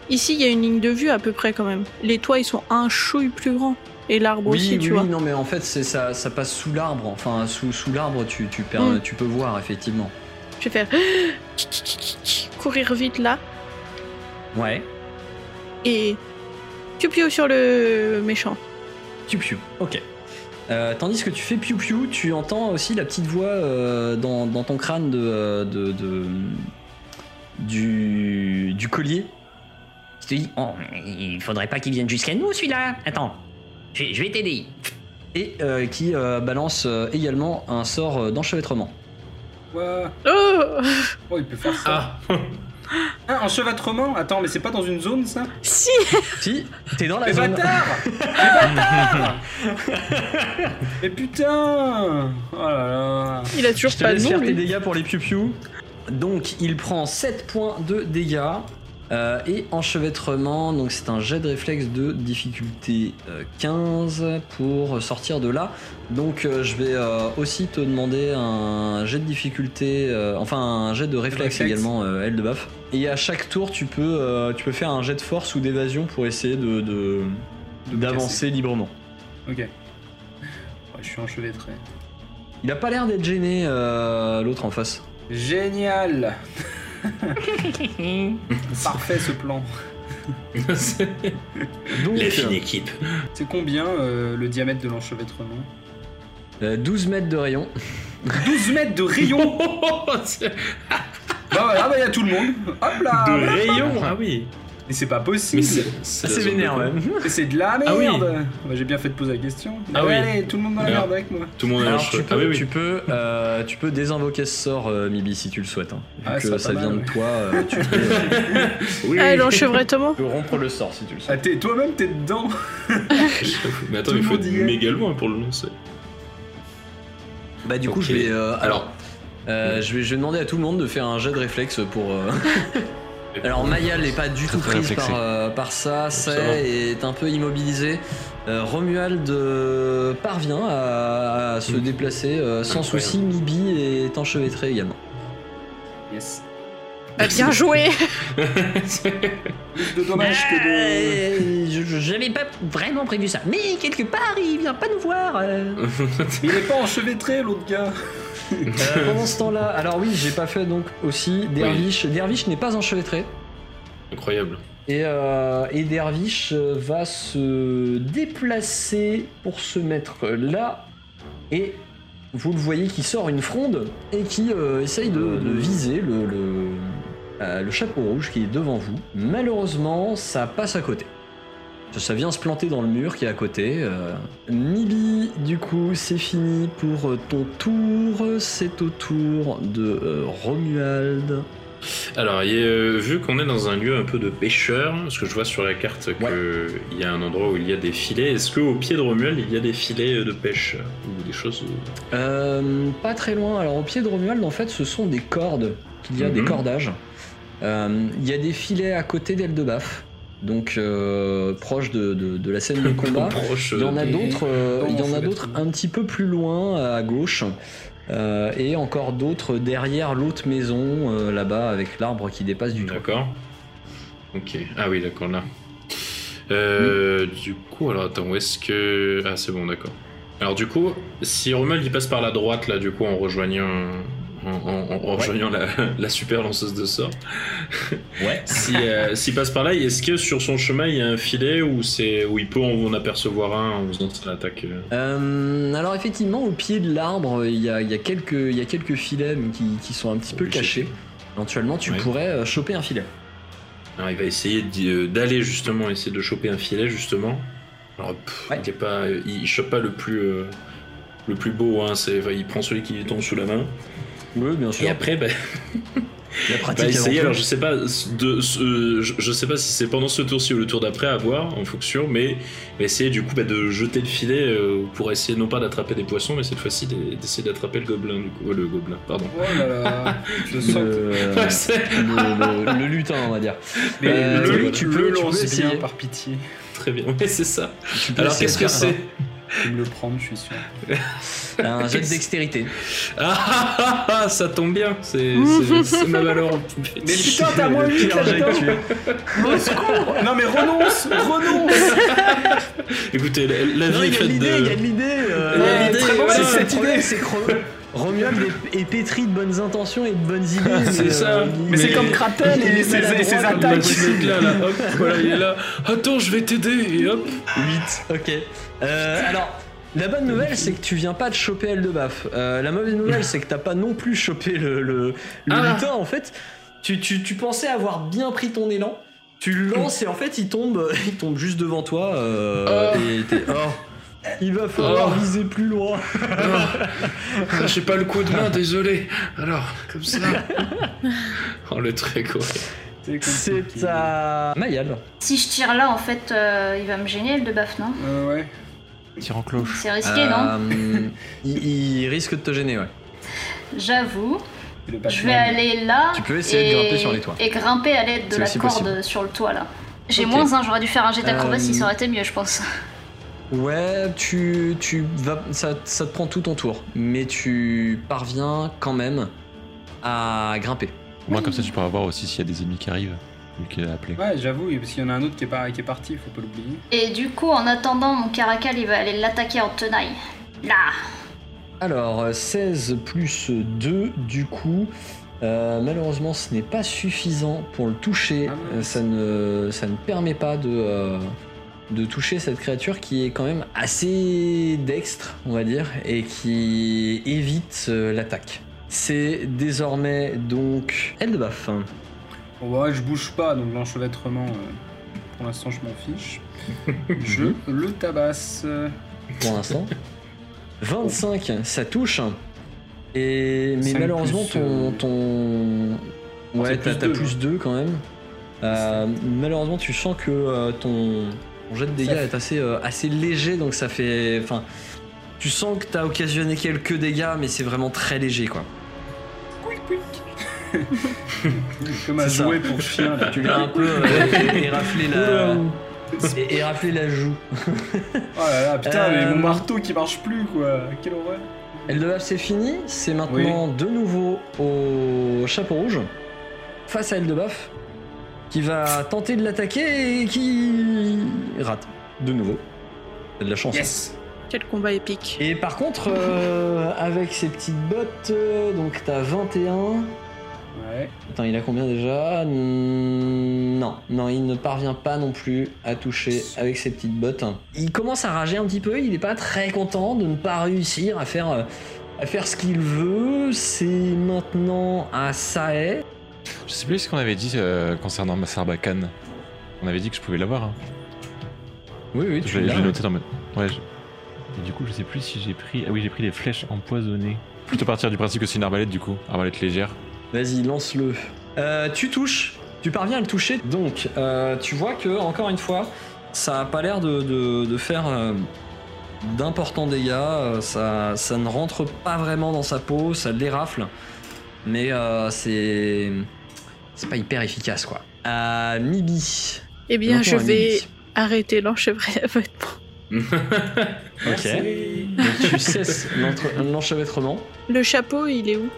[0.10, 1.84] Ici, il y a une ligne de vue à peu près quand même.
[2.02, 3.76] Les toits, ils sont un chouille plus grands.
[4.10, 5.04] Et l'arbre Oui, aussi, oui, tu oui, vois.
[5.04, 7.08] non, mais en fait, c'est ça, ça passe sous l'arbre.
[7.08, 9.02] Enfin, sous, sous l'arbre, tu, tu, per- Mm.
[9.04, 10.10] tu peux voir, effectivement.
[10.62, 10.88] Je vais faire.
[12.60, 13.38] Courir vite là.
[14.56, 14.82] Ouais.
[15.84, 16.16] Et
[17.00, 18.56] piou sur le méchant.
[19.28, 19.58] Piu piu.
[19.82, 20.02] Ok.
[20.70, 24.46] Euh, tandis que tu fais piu piu, tu entends aussi la petite voix euh, dans,
[24.46, 26.26] dans ton crâne de, euh, de, de-
[27.60, 29.26] du, du collier
[30.22, 30.70] qui te dit Oh,
[31.06, 32.96] il faudrait pas qu'il vienne jusqu'à nous celui-là.
[33.06, 33.34] Attends,
[33.94, 34.66] je, vais- je vais t'aider.
[35.36, 38.92] Et euh, qui euh, balance euh, également un sort euh, d'enchevêtrement.
[39.72, 40.82] Quoi Oh
[41.30, 42.18] Oh, il peut faire ça.
[42.30, 42.34] Ah,
[43.28, 45.90] Ah, enchevêtrement Attends, mais c'est pas dans une zone ça Si
[46.40, 46.66] Si,
[46.98, 47.52] t'es dans la Mais zone.
[47.52, 48.20] bâtard Mais
[48.76, 49.36] bâtard
[51.02, 54.42] Mais putain Oh là là Il a toujours Je te pas de laisse nom faire
[54.42, 55.54] tes dégâts pour les piou
[56.10, 58.42] Donc il prend 7 points de dégâts.
[59.12, 64.24] Euh, et enchevêtrement, donc c'est un jet de réflexe de difficulté euh, 15
[64.58, 65.72] pour sortir de là.
[66.10, 70.94] Donc euh, je vais euh, aussi te demander un jet de difficulté, euh, enfin un
[70.94, 71.72] jet de réflexe, réflexe.
[71.72, 72.68] également, euh, L de buff.
[72.94, 75.60] Et à chaque tour, tu peux, euh, tu peux faire un jet de force ou
[75.60, 77.22] d'évasion pour essayer de,
[77.94, 78.90] d'avancer librement.
[79.50, 79.58] Ok.
[79.60, 79.70] Ouais,
[81.02, 81.72] je suis enchevêtré.
[82.64, 85.04] Il a pas l'air d'être gêné, euh, l'autre en face.
[85.30, 86.36] Génial
[88.84, 89.64] Parfait ce plan.
[90.56, 92.90] Donc, la fine équipe.
[93.34, 95.50] C'est combien euh, le diamètre de l'enchevêtrement?
[96.62, 97.68] Euh, 12 mètres de rayon.
[98.46, 99.58] 12 mètres de rayon
[101.52, 103.52] Bah voilà, bah y a tout le monde Hop là de voilà.
[103.54, 104.46] rayon, ah oui.
[104.88, 105.64] Mais c'est pas possible
[106.02, 107.02] c'est de vénère même.
[107.28, 108.08] C'est de la merde Ah oui.
[108.66, 109.74] Bah, J'ai bien fait de poser la question.
[109.94, 110.14] Ah allez, oui.
[110.16, 111.46] allez, tout le monde dans la merde avec moi.
[111.58, 112.56] Tout le monde Alors en tu peux, Ah oui, oui.
[112.58, 115.92] tu peux, euh, tu peux désinvoquer ce sort, euh, Mibi, si tu le souhaites.
[115.92, 116.00] hein.
[116.20, 118.68] Vu Ah, que ça vient mal, de toi, euh, tu, peux, euh,
[119.10, 121.42] Oui, Ah, l'enchevêtrement tu peux rompre le sort si tu le Ah, souhaites.
[121.42, 122.48] t'es- toi-même t'es dedans
[123.90, 125.68] Mais attends, Tout il faut être méga loin pour le lancer.
[127.66, 128.90] Bah du coup, je vais, euh, alors,
[129.50, 131.38] euh, je vais, je vais demander à tout le monde de faire un jet de
[131.40, 132.12] réflexe pour.
[132.14, 132.32] euh,
[133.44, 137.14] Alors Maya n'est pas du tout très prise par, euh, par ça, c'est est un
[137.14, 138.00] peu immobilisé.
[138.48, 141.82] Euh, Romuald euh, parvient à, à se Mm.
[141.82, 143.02] déplacer euh, sans Incroyable.
[143.02, 143.18] souci.
[143.20, 144.96] Mibi est enchevêtré également.
[146.14, 146.44] Yes.
[147.20, 147.86] Ah, Bien joué
[148.36, 150.70] Plus de dommages que de...
[150.70, 155.00] Euh, je- je- J'avais pas vraiment prévu ça, mais quelque part il vient pas nous
[155.00, 155.38] voir.
[155.42, 155.74] euh.
[156.44, 157.92] Il est pas enchevêtré l'autre gars
[158.54, 158.56] Euh,
[159.08, 162.06] pendant ce temps-là, alors oui, j'ai pas fait donc aussi Dervish.
[162.06, 163.26] Dervish n'est pas enchevêtré.
[164.14, 164.58] Incroyable.
[164.88, 170.86] Et, euh, et Dervish euh, va se déplacer pour se mettre là.
[171.52, 171.74] Et
[172.34, 176.26] vous le voyez qui sort une fronde et qui euh, essaye de, de viser le,
[176.26, 176.68] le,
[177.42, 178.96] euh, le chapeau rouge qui est devant vous.
[179.16, 181.06] Malheureusement, ça passe à côté.
[181.94, 183.78] Ça vient se planter dans le mur qui est à côté.
[183.80, 184.14] euh.
[184.50, 188.24] Mibi, du coup, c'est fini pour euh, ton tour.
[188.40, 191.42] C'est au tour de euh, Romuald.
[192.18, 195.34] Alors, euh, vu qu'on est dans un lieu un peu de pêcheur, parce que je
[195.34, 198.34] vois sur la carte qu'il y a un endroit où il y a des filets,
[198.34, 200.76] est-ce qu'au pied de Romuald, il y a des filets de pêche
[201.08, 201.64] Ou des choses.
[202.14, 203.60] Euh, pas très loin.
[203.60, 205.74] Alors au pied de Romuald, en fait, ce sont des cordes.
[206.12, 206.48] Il y a des Mhm.
[206.48, 206.92] cordages.
[207.64, 210.04] Euh, Il y a des filets à côté d'Eldebaf,
[210.44, 213.30] donc euh, proche de, de- de la scène de combat.
[213.72, 214.46] Il y en a d'autres.
[214.48, 217.02] euh, il y mon en a chevet d'autres de un petit peu plus loin à
[217.04, 217.44] gauche.
[218.10, 222.86] Euh, et encore d'autres derrière l'autre maison là-bas avec l'arbre qui dépasse du.
[222.86, 223.28] D'accord.
[224.36, 224.58] Ok.
[224.78, 225.44] Ah oui, d'accord, là.
[226.50, 229.22] Du coup, alors attends, où est-ce que.
[229.26, 229.92] Ah, c'est bon, d'accord.
[230.40, 233.88] Alors, du coup, si Romuald il passe par la droite, là, du coup, en rejoignant.
[234.46, 237.10] En, en- en- en rejoignant la, la super lanceuse de sorts.
[238.22, 238.42] Ouais.
[238.46, 241.18] Si, euh, S'il passe par là, est-ce que sur son chemin il y a un
[241.18, 245.74] filet où, c'est, où il peut en apercevoir un en faisant son attaque euh Euh,
[245.74, 248.62] alors effectivement, au pied de l'arbre, il y a, il y a quelques, il y
[248.62, 250.60] a quelques filets mais qui, qui sont un petit peu Obligé.
[250.60, 250.88] cachés.
[251.36, 251.98] Éventuellement, tu Ouais.
[251.98, 253.04] pourrais choper un filet.
[253.98, 254.64] Alors, il va essayer
[255.08, 257.40] d'aller justement, essayer de choper un filet justement.
[257.98, 258.62] Alors, pff, Ouais.
[258.66, 260.44] il, pas, il chope pas le plus, euh,
[261.28, 261.94] le plus beau, hein,
[262.32, 263.66] il prend celui qui lui tombe sous la main.
[264.38, 264.86] Oui, bien sûr.
[264.86, 265.28] Et après, bah,
[266.50, 267.20] la bah, essayer.
[267.22, 270.54] Alors, je sais pas, de, ce- je, je sais pas si c'est pendant ce tour-ci
[270.54, 272.38] ou le tour d'après à voir en fonction, mais
[272.80, 276.04] essayer du coup bah, de jeter le filet euh, pour essayer non pas d'attraper des
[276.04, 279.26] poissons, mais cette fois-ci d'e- d'essayer d'attraper le gobelin du coup, Euh, le gobelin, pardon.
[279.36, 280.18] Oh là là
[280.54, 280.80] Je sens que...
[280.80, 281.16] le,
[282.66, 283.56] le- le- le lutin, on va dire.
[284.02, 285.70] Mais Euh, le, tu le peux- tu peux lance essayer.
[285.72, 286.34] bien, par pitié.
[286.76, 287.06] très bien.
[287.06, 287.74] Ouais, c'est ça.
[288.18, 288.96] Alors, qu'est-ce que c'est?
[289.50, 290.56] Je vais me le prendre, je suis sûr.
[291.64, 292.66] Un jet de dextérité.
[293.18, 295.36] ah, ah, ah, ah, ça tombe bien, c'est
[296.08, 296.52] ma valeur.
[296.78, 301.72] Mais putain, t'as moins 8 Pire jet là-dedans secours Non mais renonce Renonce
[303.14, 303.56] Écoutez, la,
[303.88, 304.76] la Non, vie est il y a de faite l'idée, il y a de.
[304.76, 305.04] de l'idée.
[305.32, 307.02] euh, Il y a de l'idée, très bon, c'est cette idée.
[307.02, 307.38] c'est Ro-
[307.94, 308.38] Romuald
[308.74, 310.86] est, est pétri de bonnes intentions et de bonnes idées.
[310.92, 311.30] C'est mais, ça.
[311.30, 313.62] euh, Mais c'est comme Kratel et ses, attaques.
[313.62, 315.56] là, hop, voilà, il est là.
[315.86, 317.00] Attends, je vais t'aider.
[317.00, 317.26] Et hop.
[318.10, 318.32] 8, ok.
[318.84, 319.50] Euh, alors,
[319.96, 322.28] la bonne nouvelle, c'est que tu viens pas de choper Eldebaf.
[322.34, 325.14] Euh, la mauvaise nouvelle, c'est que t'as pas non plus chopé le, le,
[325.46, 325.74] le Ah.
[325.74, 325.94] lutin.
[325.94, 326.34] En fait,
[326.84, 328.98] tu, tu, tu pensais avoir bien pris ton élan.
[329.40, 332.16] Tu le lances et en fait, il tombe, il tombe juste devant toi.
[332.16, 332.98] euh, Oh.
[333.00, 333.44] Et t'es.
[333.50, 333.54] Oh,
[334.42, 335.20] il va falloir Oh.
[335.20, 335.98] viser plus loin.
[336.22, 339.08] Ah, J'ai pas le coup de main, désolé.
[339.38, 340.20] Alors, comme ça.
[341.72, 343.20] Oh, le truc, ouais.
[343.22, 344.98] C'est à Mayal.
[345.20, 347.94] Si je tire là, en fait, euh, il va me gêner le de baf, non
[348.06, 348.48] Euh, ouais.
[349.20, 349.78] Tire en cloche.
[349.82, 351.10] C'est risqué, non Euh,
[351.46, 351.66] il,
[352.04, 352.88] il risque de te gêner, ouais.
[353.78, 354.38] J'avoue.
[355.10, 356.12] Je vais aller là.
[356.16, 357.36] Tu peux essayer de grimper sur les toits.
[357.40, 359.04] Et grimper à l'aide de la corde possible.
[359.04, 359.66] sur le toit là.
[360.10, 362.32] J'ai moins un, j'aurais dû faire un jet d'acrobatie, Euh, ça aurait été mieux, je
[362.32, 362.62] pense.
[363.52, 368.94] Ouais, tu, tu vas, ça, ça te prend tout ton tour, mais tu parviens quand
[368.94, 369.28] même
[370.04, 370.90] à grimper.
[371.28, 373.16] Au moins, comme ça, tu pourras voir aussi s'il y a des ennemis qui arrivent.
[373.60, 374.16] Vu qu'il a appelé.
[374.16, 376.16] Ouais, j'avoue, parce qu'il y en a un autre qui est, pas, qui est parti,
[376.16, 376.78] faut pas l'oublier.
[376.92, 380.12] Et du coup, en attendant, mon caracal, il va aller l'attaquer en tenaille.
[380.64, 380.76] Là
[381.82, 384.88] Alors, euh, 16 plus 2, du coup,
[385.42, 388.50] euh, malheureusement, ce n'est pas suffisant pour le toucher.
[388.50, 391.20] Ah ça, ne, ça ne permet pas de, euh,
[391.92, 397.22] de toucher cette créature qui est quand même assez dextre, on va dire, et qui
[397.26, 398.62] évite euh, l'attaque.
[398.90, 401.50] C'est désormais donc bah,
[402.62, 406.42] ouais, je bouge pas, donc l'enchevêtrement, euh, pour l'instant, je m'en fiche.
[407.24, 408.66] je le tabasse.
[409.42, 409.86] pour l'instant.
[410.82, 412.22] 25, ça touche.
[413.16, 414.92] Et mais malheureusement plus, ton euh,
[416.54, 417.98] ton ouais t'as plus t'as deux, plus 2 quand même.
[418.64, 421.26] Euh, malheureusement tu sens que euh, ton,
[421.70, 424.64] ton jet de dégâts est assez euh, assez léger donc ça fait enfin
[425.40, 428.64] tu sens que t'as occasionné quelques dégâts mais c'est vraiment très léger quoi.
[432.06, 432.44] Comme un C'est ça.
[432.44, 433.16] jouet pour chien.
[433.16, 433.28] là.
[433.32, 434.06] Tu lui as un peu euh,
[434.64, 435.56] éraflé la
[436.38, 437.34] é- éraflé la joue.
[437.66, 437.70] Oh
[438.38, 440.82] là là, putain, mais Euh, mon marteau qui marche plus, quoi.
[441.02, 441.40] Quelle horreur.
[441.88, 446.00] Eldebaf c'est fini, c'est maintenant de nouveau au chapeau rouge
[446.88, 447.70] face à Eldebaf
[448.50, 451.20] qui va tenter de l'attaquer et qui
[451.60, 451.88] rate
[452.22, 452.58] de nouveau.
[453.40, 453.76] T'as de la chance.
[453.76, 453.80] hein.
[453.80, 454.16] Yes
[454.50, 455.38] Quel combat épique.
[455.40, 459.74] Et par contre, euh, avec ses petites bottes, euh, donc t'as 21.
[459.76, 461.10] Ouais.
[461.32, 462.44] Attends, il a combien déjà?
[462.46, 467.44] Non, non, il ne parvient pas non plus à toucher avec ses petites bottes.
[467.76, 470.62] Il commence à rager un petit peu, il n'est pas très content de ne pas
[470.62, 471.64] réussir à faire, euh,
[472.22, 473.52] à faire ce qu'il veut.
[473.52, 476.04] C'est maintenant à Sae.
[476.68, 479.10] Je sais plus ce qu'on avait dit euh, concernant ma Sarbacane.
[479.84, 480.64] On avait dit que je pouvais l'avoir.
[480.64, 480.72] Hein.
[482.16, 482.76] Oui, oui, Je tu je l'as.
[482.76, 483.20] l'ai noté dans ma.
[483.56, 483.68] Ouais.
[483.70, 483.76] je-
[484.60, 485.84] Et du coup, je sais plus si j'ai pris.
[485.88, 487.38] Ah oui, j'ai pris des flèches empoisonnées.
[487.68, 489.16] Plutôt partir du principe que c'est une arbalète du coup.
[489.30, 489.90] Arbalète légère.
[490.34, 491.14] Vas-y, lance-le.
[491.58, 493.60] Euh, tu touches, tu parviens à le toucher.
[493.66, 495.86] Donc, euh, tu vois que, encore une fois,
[496.34, 498.34] ça a pas l'air de, de- de faire euh,
[499.38, 500.60] d'importants dégâts.
[500.62, 503.86] Ça, ça ne rentre pas vraiment dans sa peau, ça l'érafle.
[504.66, 506.12] Mais euh, c'est.
[506.98, 508.02] C'est pas hyper efficace, quoi.
[508.26, 509.62] À Mibi.
[509.90, 510.88] Eh bien, je vais Mibi.
[511.16, 512.44] arrêter l'enchevêtrement.
[513.12, 514.48] Ok.
[515.16, 517.38] Donc, tu cesses l'entre- l'enchevêtrement.
[517.70, 518.70] Le chapeau, il est où?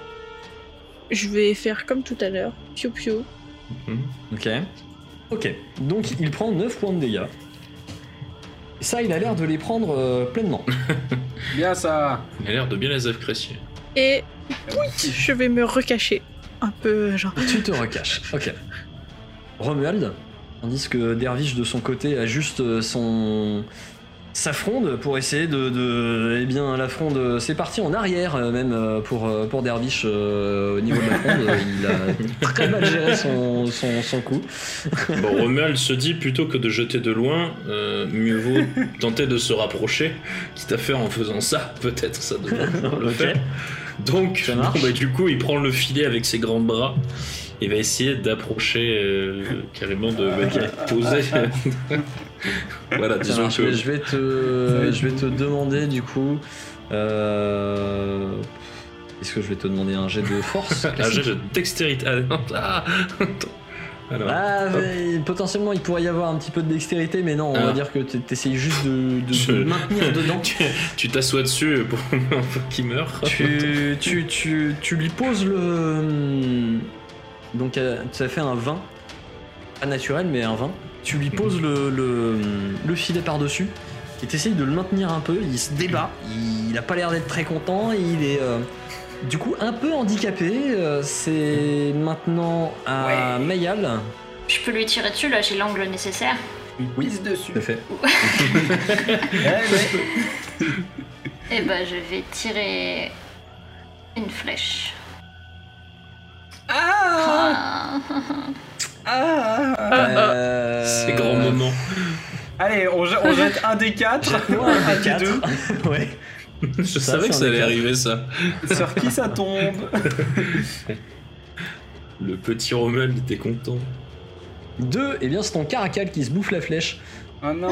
[1.09, 2.51] Je vais faire comme tout à l'heure.
[2.75, 3.13] Piu piu.
[4.31, 4.49] Ok.
[5.31, 5.49] Ok.
[5.81, 7.25] Donc il prend 9 points de dégâts.
[8.81, 10.63] Ça, il a l'air de les prendre euh, pleinement.
[11.55, 13.55] Bien ça Il a l'air de bien les apprécier.
[13.95, 14.23] Et
[14.97, 16.21] je vais me recacher.
[16.61, 17.33] Un peu, genre.
[17.47, 18.21] tu te recaches.
[18.33, 18.53] Ok.
[19.59, 20.11] Romuald,
[20.61, 23.63] tandis que Dervish de son côté ajuste euh, son
[24.31, 28.51] sa fronde pour essayer de, de eh bien la fronde c'est parti en arrière euh,
[28.51, 31.41] même euh, pour pour Dervish euh, au niveau de la fronde
[31.81, 34.41] il a très mal géré son, son, son coup
[35.09, 38.61] Bon, Romuald se dit plutôt que de jeter de loin, euh, mieux vaut
[39.01, 40.13] tenter de se rapprocher,
[40.55, 42.67] quitte à faire en faisant ça, peut-être ça devrait
[43.01, 43.13] le Ok.
[43.13, 43.35] faire.
[44.05, 46.95] Donc, bon, bah, du coup, il prend le filet avec ses grands bras
[47.61, 50.29] et va essayer d'approcher euh, carrément de
[50.87, 51.21] poser.
[52.97, 53.71] voilà, disons que.
[53.71, 56.39] je vais te, je vais te demander du coup.
[56.91, 58.31] Euh...
[59.21, 62.05] Est-ce que je vais te demander un jet de force classique j'ai de dextérité.
[62.07, 62.85] Ah, non, ah,
[63.19, 63.49] attends.
[64.11, 67.51] Alors, Ah, mais potentiellement il pourrait y avoir un petit peu de dextérité, mais non,
[67.51, 67.65] on Ah.
[67.67, 70.41] va dire que t'essayes juste de, de Je- te maintenir dedans.
[70.97, 71.99] tu- t'assois dessus pour
[72.69, 73.21] qu'il meure.
[73.25, 76.79] tu, tu, tu, tu lui poses le.
[77.53, 78.79] Donc euh, ça fait un 20.
[79.79, 80.71] Pas naturel, mais un 20.
[81.03, 82.35] Tu lui poses le, le,
[82.85, 83.67] le filet par-dessus.
[84.21, 85.37] et t'essayes de le maintenir un peu.
[85.41, 86.09] Il se débat.
[86.69, 87.91] Il, a pas l'air d'être très content.
[87.93, 88.59] Il est euh,
[89.23, 90.51] du coup un peu handicapé.
[90.69, 93.39] Euh, C'est maintenant à Ouais.
[93.45, 93.99] Mayal.
[94.47, 96.35] Je peux lui tirer dessus, là j'ai l'angle nécessaire.
[96.79, 97.51] Il pisse dessus.
[97.51, 97.79] Tout à fait.
[99.33, 100.69] Eh ouais.
[101.51, 103.11] Et bah je vais tirer
[104.15, 104.93] une flèche.
[106.67, 107.97] Ah,
[109.05, 109.75] Ah.
[110.07, 111.71] Euh, C'est grand moment.
[112.59, 114.35] Allez, on, je- on jette un des quatre.
[114.35, 114.39] Un
[114.93, 115.19] des des quatre.
[115.19, 115.41] deux.
[115.89, 116.09] ouais.
[116.77, 118.25] Je Ça, savais que ça allait arriver ça.
[118.75, 119.73] Sur qui ça tombe
[122.21, 123.77] Le petit Romuald était content.
[124.79, 126.99] Deux, et bien c'est ton caracal qui se bouffe la flèche.
[127.41, 127.69] Oh non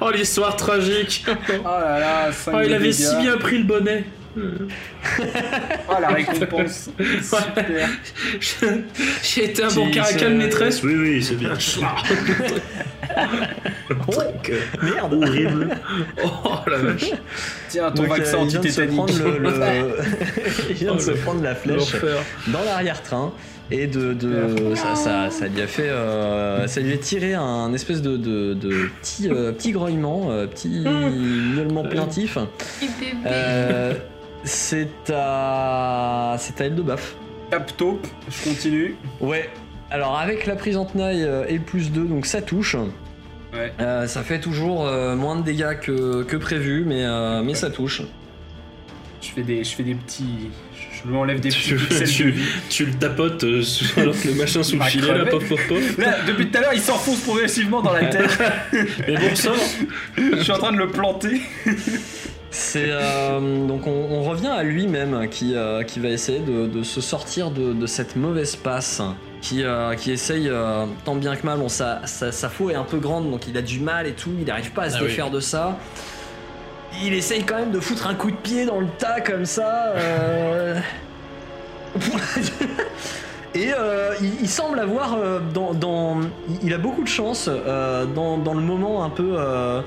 [0.00, 2.92] Oh l'histoire tragique Oh là là, 5 Oh il avait dégâts.
[2.94, 4.04] si bien pris le bonnet
[4.38, 7.88] Oh la récompense Super
[9.24, 11.54] J'ai été un bon caracal se- maîtresse Oui oui c'est bien.
[14.08, 14.22] Oh,
[14.82, 15.14] merde.
[15.14, 15.76] Horrible.
[16.24, 17.10] Oh la vache.
[17.68, 19.40] Tiens, ton Donc, euh, vaccin il vient de se prendre anti-tétanique.
[19.40, 19.96] le, le-
[20.70, 21.96] il vient de se prendre la flèche
[22.48, 23.32] dans l'arrière-train
[23.70, 27.72] et de, de ça, ça, ça lui a fait euh, ça lui a tiré un
[27.74, 30.84] espèce de, de, de petit euh, petit grognement euh, petit
[31.54, 32.38] miaulement plaintif.
[32.82, 33.12] Et bébé.
[33.26, 33.92] Euh,
[34.44, 37.14] c'est à c'est à elle de baf.
[37.50, 38.96] Cap taupe, je continue.
[39.20, 39.48] ouais.
[39.90, 42.76] Alors avec la prise en tenaille euh, et le plus 2 donc ça touche
[43.58, 43.72] Ouais.
[43.80, 47.70] Euh, ça fait toujours euh, moins de dégâts que, que prévu mais, euh, mais ça
[47.70, 48.02] touche
[49.20, 50.50] Je fais des, je fais des petits...
[51.04, 52.44] Je lui enlève des petits Tu, pixels de tu, vie.
[52.70, 55.30] tu le tapotes euh, sous- alors que le machin sous le filet là, crever.
[55.30, 55.96] pof pof pof.
[55.98, 58.36] Là, depuis tout à l'heure, il s'enfonce progressivement dans la tête.
[59.06, 59.52] Mais bon sang
[60.16, 61.40] je suis en train de le planter.
[62.50, 66.82] C'est euh, donc on, on revient à lui-même qui, euh, qui va essayer de, de
[66.82, 69.00] se sortir de, de cette mauvaise passe,
[69.40, 71.58] qui, euh, qui essaye euh, tant bien que mal.
[71.58, 74.30] Bon, sa, sa, est un peu grande, donc il a du mal et tout.
[74.38, 75.08] Il n'arrive pas à se Ah oui.
[75.08, 75.76] défaire de ça.
[77.02, 79.92] Il essaye quand même de foutre un coup de pied dans le tas comme ça.
[79.96, 80.80] euh.
[83.60, 86.18] Et euh, il, il semble avoir euh, dans, dans-
[86.62, 89.80] il- a beaucoup de chance euh, dans, dans le moment un peu euh,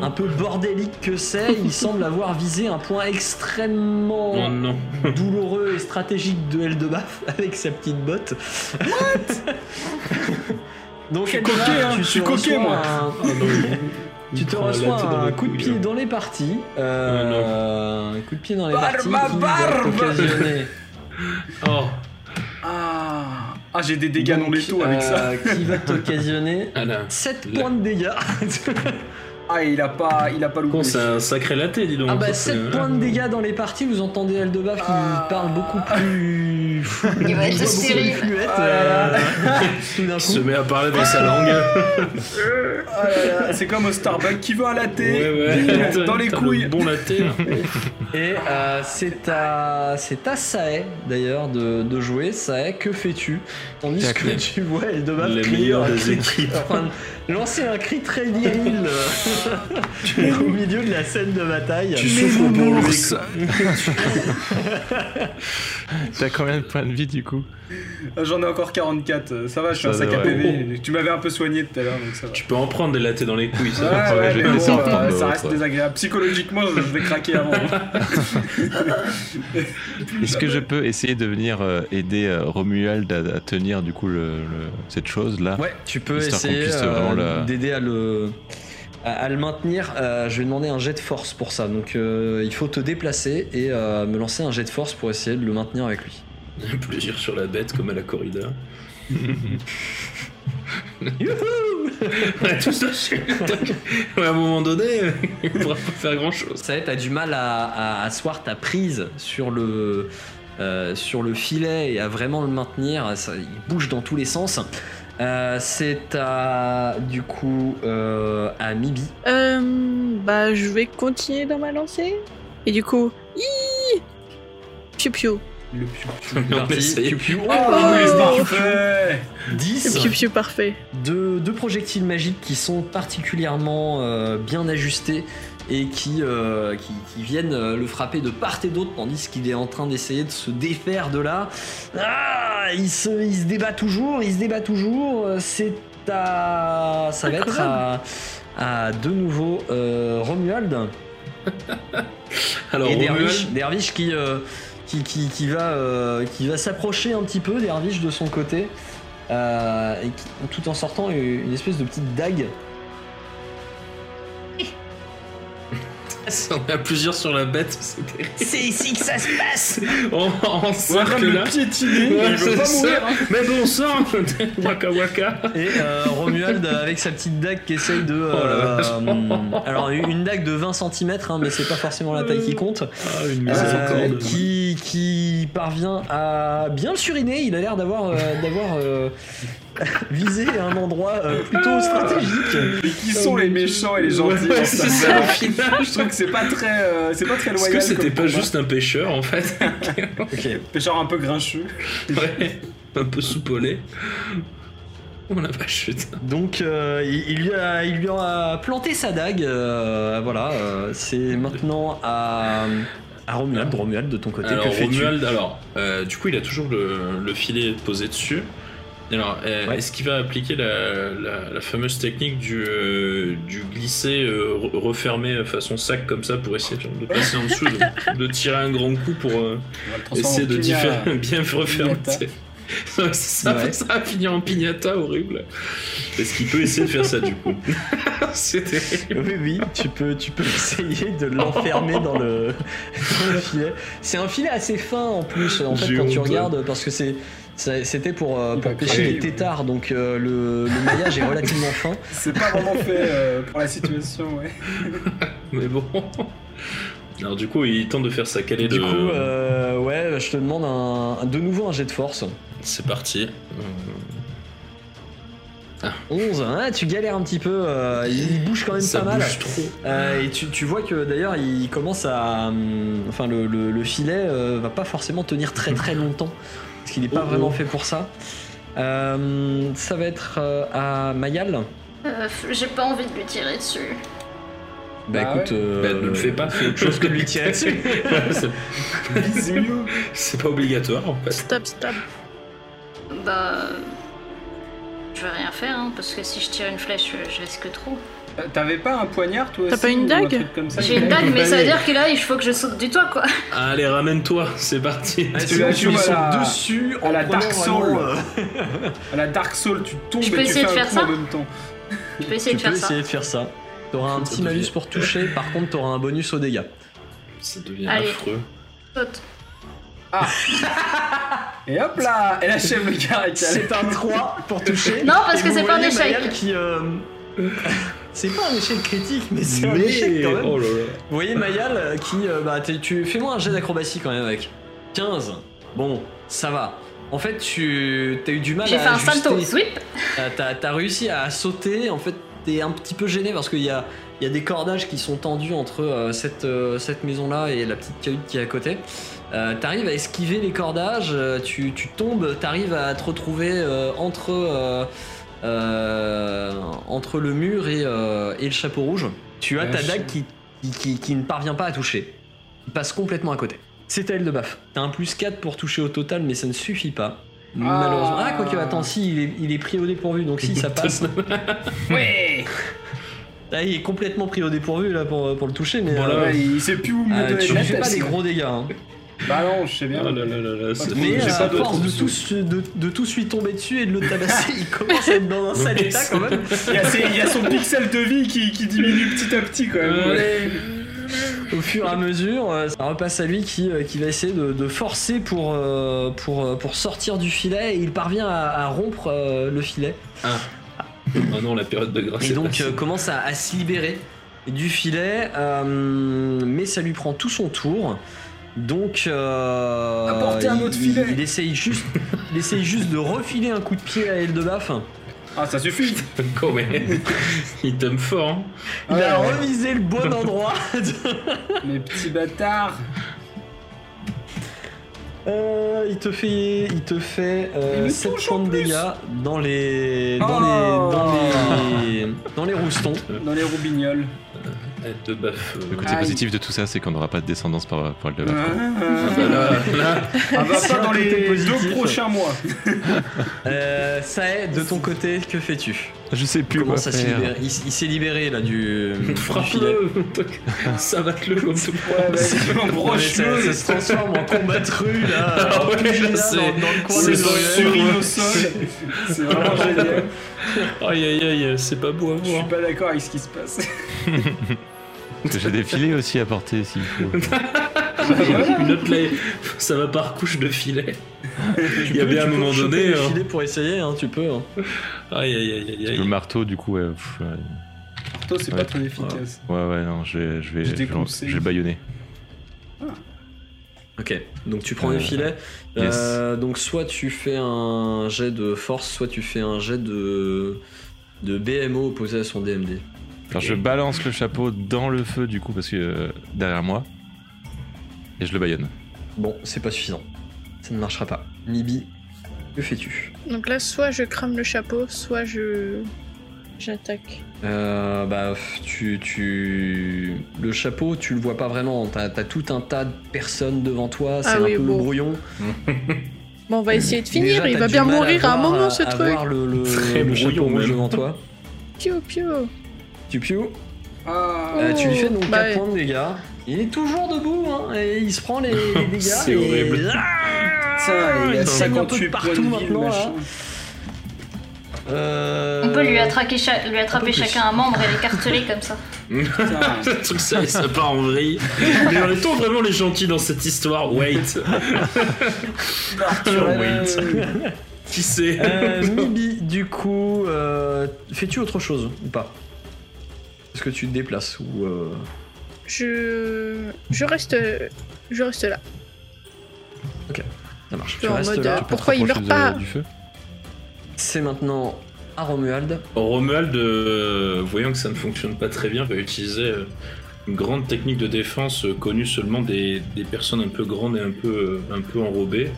[0.00, 4.76] un peu bordélique que c'est, il semble avoir visé un point Oh extrêmement non.
[5.14, 8.32] douloureux et stratégique de Eldebaf avec sa petite botte.
[11.12, 12.76] Donc suis Eldebaf, coquet, hein, tu je suis te coquet, reçois moi.
[12.76, 13.76] un- Oh non.
[14.34, 16.56] tu te reçois dans un coup de pied dans les parties.
[16.78, 19.82] euh, un coup de pied dans les Barbe parties à qui va barbe.
[19.98, 20.66] t'occasionner
[21.68, 21.84] Oh.
[22.68, 25.14] Ah, ah j'ai des dégâts non létaux avec ça.
[25.30, 27.00] euh, qui va t'occasionner Ah là.
[27.08, 27.60] 7 Là.
[27.60, 28.10] points de dégâts.
[29.48, 30.82] Ah, il a pas, il a pas loupé.
[30.82, 32.08] C'est un sacré latte, dis donc.
[32.10, 34.82] Ah bah Ça, c'est- 7 points de dégâts dans les parties, vous entendez Eldebaf qui
[34.88, 35.26] Ah.
[35.30, 36.82] parle beaucoup plus...
[37.26, 38.14] Il va être stérile.
[38.14, 39.18] fluette, Ah là là.
[39.18, 39.60] euh,
[39.96, 41.52] tout se met à parler dans sa langue.
[42.98, 44.86] Ah c'est comme au Starbucks qui veut un Ouais,
[45.94, 46.04] ouais.
[46.06, 46.62] dans les couilles.
[46.62, 47.10] le Bon latte.
[48.14, 52.32] Et euh, c'est à, c'est à Sae d'ailleurs de, de jouer.
[52.32, 53.40] Sae, que fais-tu?
[53.80, 56.50] Tandis que tu vois Eldebaf Les crier meilleurs un des cri- équipes.
[56.68, 56.84] enfin,
[57.28, 61.94] lancer un cri très viril euh, au milieu de la scène de bataille.
[61.96, 62.76] Tu souffres pour.
[66.18, 67.44] T'as combien de points de vie du coup
[68.16, 70.18] Ah, J'en ai encore 44, euh, ça va, je suis Ça un sac à.
[70.18, 70.80] PV.
[70.82, 72.32] Tu m'avais un peu soigné tout à l'heure, donc ça va.
[72.32, 73.84] Tu peux en prendre des lattes dans les couilles, ça.
[73.84, 75.94] Ouais, ouais, ouais, je mais vais bon, essayer de euh, ça reste désagréable.
[75.94, 77.52] Psychologiquement, je vais craquer avant.
[80.22, 84.38] Est-ce que je peux essayer de venir euh, aider Romuald à, tenir du coup le,
[84.38, 88.30] le- cette chose là Ouais, tu peux essayer euh, le- d'aider à le
[89.04, 89.92] à, à le maintenir.
[89.96, 91.68] Euh, je vais demander un jet de force pour ça.
[91.68, 95.10] Donc euh, il faut te déplacer et euh, me lancer un jet de force pour
[95.10, 96.22] essayer de le maintenir avec lui.
[96.72, 98.52] Un plaisir sur la bête comme à la corrida.
[102.42, 103.16] ouais, tout ça, je-
[104.20, 104.84] ouais, à un moment donné,
[105.42, 106.60] il pourra pas faire grand chose.
[106.62, 110.08] Ça t'as du mal à, à asseoir ta prise sur le
[110.58, 113.12] euh, sur le filet et à vraiment le maintenir.
[113.16, 114.58] Ça, il bouge dans tous les sens.
[115.20, 119.04] Euh, c'est à du coup euh, à Mibi.
[119.26, 119.60] Euh,
[120.24, 122.16] bah, je vais continuer dans ma lancée.
[122.66, 124.00] Et du coup, Hi
[124.98, 125.40] piou piou.
[125.74, 125.86] Le
[126.56, 126.74] Parti.
[126.74, 127.14] essaye.
[127.14, 127.40] Piou, piou.
[127.48, 129.20] Oh, Oh, parfait
[129.52, 130.74] 10 Piou piou parfait.
[131.04, 135.24] deux, deux projectiles magiques qui sont particulièrement euh, bien ajustés
[135.70, 139.48] et qui, euh, qui, qui viennent euh, le frapper de part et d'autre tandis qu'il
[139.48, 141.48] est en train d'essayer de se défaire de là.
[141.98, 145.26] Ah, il, se, il se débat toujours, il se débat toujours.
[145.40, 145.74] C'est
[146.08, 147.10] à.
[147.12, 148.00] Ça va être à,
[148.56, 150.74] à de nouveau euh, Romuald
[152.72, 154.38] Alors, et Romuald, Dervish, qui, euh,
[154.86, 158.68] qui, qui, qui va, euh, qui va s'approcher un petit peu, Dervish de son côté,
[159.30, 160.10] et
[160.50, 162.46] tout en sortant une une espèce de petite dague
[166.50, 168.28] On à plusieurs sur la bête, c'est terrible.
[168.36, 169.80] C'est ici que ça se passe
[170.12, 170.28] On
[170.94, 171.04] là.
[171.20, 172.76] le piétiner, Ouais, il veut c'est pas ça.
[172.78, 173.02] mourir.
[173.08, 173.14] hein.
[173.30, 173.84] Mais bon sang
[174.62, 178.30] Waka waka Et euh, Romuald avec sa petite dague qui essaye de.
[178.32, 178.80] Oh euh,
[179.66, 182.82] alors une dague de 20 cm, mais c'est pas forcément la taille qui compte.
[182.82, 184.18] Ah, une Euh, miséricorde.
[184.18, 187.42] qui, qui parvient à bien le suriner.
[187.42, 188.76] Il a l'air d'avoir euh, d'avoir
[190.10, 192.56] visé un endroit euh, plutôt stratégique.
[192.82, 195.66] Mais qui sont les méchants et les gentils Ouais, ça, final.
[195.82, 197.78] Je trouve que c'est pas très, euh, c'est pas très Est-ce loyal.
[197.78, 198.26] que c'était pas combat.
[198.26, 199.58] juste un pêcheur en fait
[200.18, 200.48] Ok.
[200.72, 201.64] Pêcheur un peu grincheux.
[202.10, 202.60] Ouais,
[202.96, 203.78] un peu soupolé.
[205.28, 206.18] Oh la vache, putain.
[206.22, 209.42] Donc euh, il, il lui a, il lui a planté sa dague.
[209.42, 210.52] euh, voilà.
[210.52, 212.64] euh, c'est maintenant à
[213.26, 213.74] à Romuald.
[213.74, 214.50] Romuald de ton côté.
[214.50, 214.98] Alors que fais-tu?
[215.04, 218.44] Romuald, alors, euh, du coup, il a toujours le, le filet posé dessus.
[219.12, 219.78] Alors, euh, Ouais.
[219.78, 224.76] est-ce qu'il va appliquer la, la- la fameuse technique du, euh, du glisser, euh, re-
[224.78, 228.56] refermer façon sac comme ça pour essayer genre, de passer en dessous, de, de tirer
[228.56, 229.58] un grand coup pour euh,
[230.16, 230.56] essayer de
[231.16, 231.94] bien refermer.
[232.98, 233.70] Ouais, ça, Ouais.
[233.70, 235.44] ça va finir en pignata horrible.
[236.18, 237.54] Est-ce qu'il peut essayer de faire ça du coup?
[239.14, 243.72] Oui, oui, tu peux, tu peux essayer de l'enfermer dans le, dans le filet.
[244.02, 247.14] C'est un filet assez fin en plus, en fait, quand tu regardes, parce que c'est,
[247.14, 247.18] ça-
[247.56, 249.18] c'était pour, euh, pour pêcher les oui.
[249.18, 251.92] têtards, donc euh, le, le maillage est relativement fin.
[252.12, 254.52] C'est pas vraiment fait euh, pour la situation, ouais.
[255.52, 255.82] Mais bon.
[257.20, 258.84] Alors du coup, il tente de faire sa calée Du de...
[258.84, 262.24] coup, euh, ouais, je te demande un, de nouveau un jet de force.
[262.60, 263.28] C'est parti.
[265.84, 269.04] Euh, 11, hein, tu galères un petit peu, euh, il bouge quand même ça pas
[269.12, 269.18] mal.
[269.20, 269.62] bouge trop.
[269.84, 272.48] Euh, et tu, tu vois que d'ailleurs il commence à.
[272.48, 276.30] hum, Enfin, le, le- le filet euh, va pas forcément tenir très très longtemps.
[276.86, 277.30] Parce qu'il n'est pas Oh, oh.
[277.30, 278.08] vraiment fait pour ça.
[278.76, 281.64] Euh, ça va être euh, à Mayal.
[282.04, 283.96] Euh, J'ai pas envie de lui tirer dessus.
[285.08, 286.48] Bah, Bah écoute, euh, Bah, ne le fais pas.
[286.48, 287.74] fais autre chose que de lui tirer dessus.
[290.14, 291.32] c'est pas obligatoire en fait.
[291.32, 291.90] Stop, stop.
[293.24, 293.62] Bah.
[295.16, 297.96] Je vais rien faire, hein, parce que si je tire une flèche, je, risque trop.
[298.38, 300.44] Euh, T'avais pas un poignard, toi T'as pas une dague
[300.78, 302.90] J'ai une dague, mais ça veut dire que là, il faut que je saute du
[302.90, 303.22] toit, quoi.
[303.56, 305.30] Allez, ramène-toi, c'est parti.
[305.34, 307.98] Ah, Tu la tu joues lui à sautes la- dessus à en la Dark Soul.
[309.12, 310.88] À la Dark Soul, tu tombes Je peux et tu essayer fais de un faire
[310.90, 311.46] coup ça en même temps.
[312.20, 312.86] Je peux essayer tu de peux faire ça.
[312.86, 313.50] essayer de faire ça.
[313.92, 316.64] T'auras un petit malus pour toucher, par contre t'auras un bonus aux dégâts.
[317.40, 318.08] Ça devient Allez.
[318.10, 318.40] affreux.
[318.94, 319.22] Saute.
[321.68, 323.48] Et hop là Elle achève le caractère.
[323.48, 325.02] C'est un 3 pour toucher.
[325.04, 326.28] Non, parce que c'est pas un échec.
[326.30, 326.78] Qui, euh,
[328.12, 330.44] c'est pas un échec critique, mais c'est un échec quand même.
[330.46, 330.84] Oh là là.
[331.10, 332.26] Vous voyez Mayal qui.
[332.26, 334.48] euh, bah, tu fais-moi un jet d'acrobatie quand même avec.
[334.94, 335.34] 15.
[335.76, 336.78] Bon, ça va.
[337.12, 339.12] En fait, tu as eu du mal J'ai à fait un ajuster.
[339.12, 339.40] salto.
[339.40, 339.78] Sweep.
[340.36, 341.90] T'as- réussi à sauter.
[341.90, 343.84] En fait, t'es un petit peu gêné parce qu'il y a,
[344.20, 347.64] il y a des cordages qui sont tendus entre euh, cette, euh, cette maison-là et
[347.66, 348.78] la petite cahute qui est à côté.
[349.34, 353.90] Euh, t'arrives à esquiver les cordages, euh, tu, tu tombes, t'arrives à te retrouver euh,
[353.98, 354.84] entre, euh,
[355.44, 356.52] euh,
[356.88, 359.06] entre le mur et, euh, et le chapeau rouge.
[359.40, 360.24] Tu as Ah, ta dague qui,
[360.62, 362.14] qui, qui- qui ne parvient pas à toucher.
[362.68, 363.58] Il passe complètement à côté.
[363.88, 364.58] C'est à elle de baf.
[364.74, 367.22] T'as un plus 4 pour toucher au total, mais ça ne suffit pas.
[367.54, 368.16] Malheureusement.
[368.18, 371.02] Ah, quoique, attends, si, il est, il est pris au dépourvu, donc si, ça passe.
[371.90, 372.44] Ouais
[373.52, 376.60] Ah, il est complètement pris au dépourvu là pour, pour le toucher, mais euh, Il
[376.60, 378.42] sait plus où me euh, tu fais pas des gros dégâts.
[378.42, 378.66] hein.
[379.28, 380.02] Bah non, je sais bien.
[380.74, 383.80] C'est- Mais J'ai à pas de force de tous, de, de tous lui tomber dessus
[383.80, 386.40] et de le tabasser, il commence à être dans un sale Ouais, état quand même.
[386.68, 389.34] Il y, a ses- il y a son pixel de vie qui, qui diminue petit
[389.34, 390.10] à petit quand même.
[390.10, 390.50] Allez.
[391.56, 394.32] Au fur et à mesure, euh, ça repasse à lui qui, euh, qui va essayer
[394.32, 398.66] de, de forcer pour, euh, pour, pour sortir du filet et il parvient à, à
[398.66, 399.94] rompre euh, le filet.
[401.16, 402.24] Oh non, la période de grâce.
[402.24, 402.64] Et est donc passée.
[402.64, 403.98] euh, commence à, à se libérer
[404.48, 407.96] du filet, euh, mais ça lui prend tout son tour.
[408.56, 411.04] Donc, euh, Apportez un il- autre filet.
[411.08, 411.84] Il, il essaye juste,
[412.32, 414.70] il essaye juste de refiler un coup de pied à Eldebaf.
[415.38, 415.94] Ah, ça suffit.
[417.62, 418.30] Il tombe fort.
[418.30, 418.42] hein.
[418.88, 419.32] Il a Ouais.
[419.34, 420.54] revisé le bon endroit.
[421.66, 422.78] Mes petits bâtards.
[425.26, 428.74] Euh, il te fait, il te fait euh, me 7 touche points en de dégâts
[429.24, 430.40] dans les, dans Oh.
[430.40, 432.92] les, dans les, dans les roustons.
[433.24, 434.06] Dans les roubignoles.
[435.14, 435.56] Baffe.
[435.56, 435.98] euh, Le côté Aïe.
[436.00, 438.34] positif de tout ça, c'est qu'on n'aura pas de descendance par, le Ah, Debaf.
[438.36, 440.00] ah, Là, là,
[440.36, 441.04] ah, bah, C'est pas un dans les
[441.36, 442.34] deux prochains mois.
[443.46, 445.90] Euh, ça est, de ton côté, que fais-tu?
[446.12, 447.34] Je sais plus quoi Commence à se faire.
[447.40, 448.92] Il, il s'est libéré là du.
[449.16, 449.90] Frappe-le.
[450.78, 451.72] Ça va te le comme tout.
[451.72, 453.40] Non, mais embroche-le.
[453.42, 455.76] ça, ça se transforme en combat de rue là, Ah ouais,
[456.16, 456.36] sais.
[456.36, 456.54] dans, le
[456.88, 457.32] C'est sol.
[459.08, 460.04] C'est vraiment génial.
[460.88, 462.48] Aïe aïe aïe, c'est pas beau à Je suis voir.
[462.48, 463.58] pas d'accord avec ce qui se passe.
[465.24, 467.04] Que J'ai des filets aussi à porter s'il faut.
[468.60, 468.98] Une autre là,
[469.58, 470.92] ça va par couche de filet.
[471.90, 472.94] Il y a bien un moment donné.
[472.94, 473.08] hein.
[473.08, 474.30] filer pour essayer, hein, tu peux.
[474.30, 474.42] hein.
[475.10, 476.88] Aïe aïe aïe aïe Le marteau, du coup, ouais.
[476.90, 477.26] pff, ouais.
[478.28, 478.58] Toi, c'est Ouais.
[478.58, 479.40] pas très efficace.
[479.48, 481.28] Ouais, ouais, non, je vais, je vais, Je vais, déconseille.
[481.28, 481.78] je vais baïonner.
[483.98, 485.34] Ok, donc tu prends Euh, les filets.
[485.74, 485.96] yes.
[485.98, 490.60] Euh, donc soit tu fais un jet de force, soit tu fais un jet de,
[491.22, 492.78] de BMO opposé à son DMD.
[493.30, 496.84] Alors, je balance le chapeau dans le feu, du coup, parce que euh, derrière moi.
[498.20, 498.68] Et je le baïonne.
[499.18, 500.02] Bon, c'est pas suffisant.
[500.62, 501.26] Ça ne marchera pas.
[501.46, 501.86] Mibi,
[502.54, 503.12] que fais-tu?
[503.28, 505.82] Donc là, soit je crame le chapeau, soit je.
[506.58, 507.22] J'attaque.
[507.44, 508.32] Euh, bah,
[508.64, 510.14] tu, tu.
[510.40, 511.86] Le chapeau, tu le vois pas vraiment.
[511.86, 514.78] T'as as tout un tas de personnes devant toi, c'est Ah un oui, peu bon.
[514.78, 515.12] brouillon.
[516.48, 518.84] Bon, on va essayer de finir, Déjà, il va bien mourir à un moment ce
[518.84, 519.08] à truc.
[519.08, 520.70] voir le, le, Très le chapeau brouillon, rouge même.
[520.70, 521.18] devant toi.
[521.76, 522.48] Pio pio.
[523.08, 523.50] Tu piou.
[524.06, 525.96] Ah, Euh, tu lui fais donc 4 bah, points de dégâts.
[526.46, 529.00] Il est toujours debout, hein, et il se prend les, les dégâts.
[529.00, 529.92] C'est et- horrible.
[529.94, 532.82] Ah, Putain, il a saigne un peu 58 de points partout maintenant.
[532.82, 532.86] là.
[532.88, 533.12] machin.
[534.88, 538.76] Euh, On peut lui attraper, cha- lui attraper chacun un membre et l'écarteler comme ça.
[539.08, 539.76] Putain.
[539.84, 541.40] Le truc ça, ça part en vrille.
[541.90, 544.38] Mais on est vraiment les gentils dans cette histoire Wait.
[546.26, 546.98] Wait.
[547.90, 552.32] Qui sait Euh, Mibi, du coup, euh, fais-tu autre chose ou pas?
[553.56, 554.90] Est-ce que tu te déplaces ou euh,
[555.66, 556.68] Je.
[556.90, 557.34] Je reste.
[558.10, 558.60] Je reste là.
[560.70, 561.56] ça marche Je Tu en restes mode, là.
[561.56, 562.84] euh, Pourquoi il meurt de- pas Du feu
[563.96, 564.78] C'est maintenant
[565.16, 565.80] à Romuald.
[565.94, 569.64] Romuald, euh, voyant que ça ne fonctionne pas très bien, va utiliser euh,
[570.28, 574.00] une grande technique de défense euh, connue seulement des, des personnes un peu grandes et
[574.00, 575.50] un peu, euh, un peu enrobées.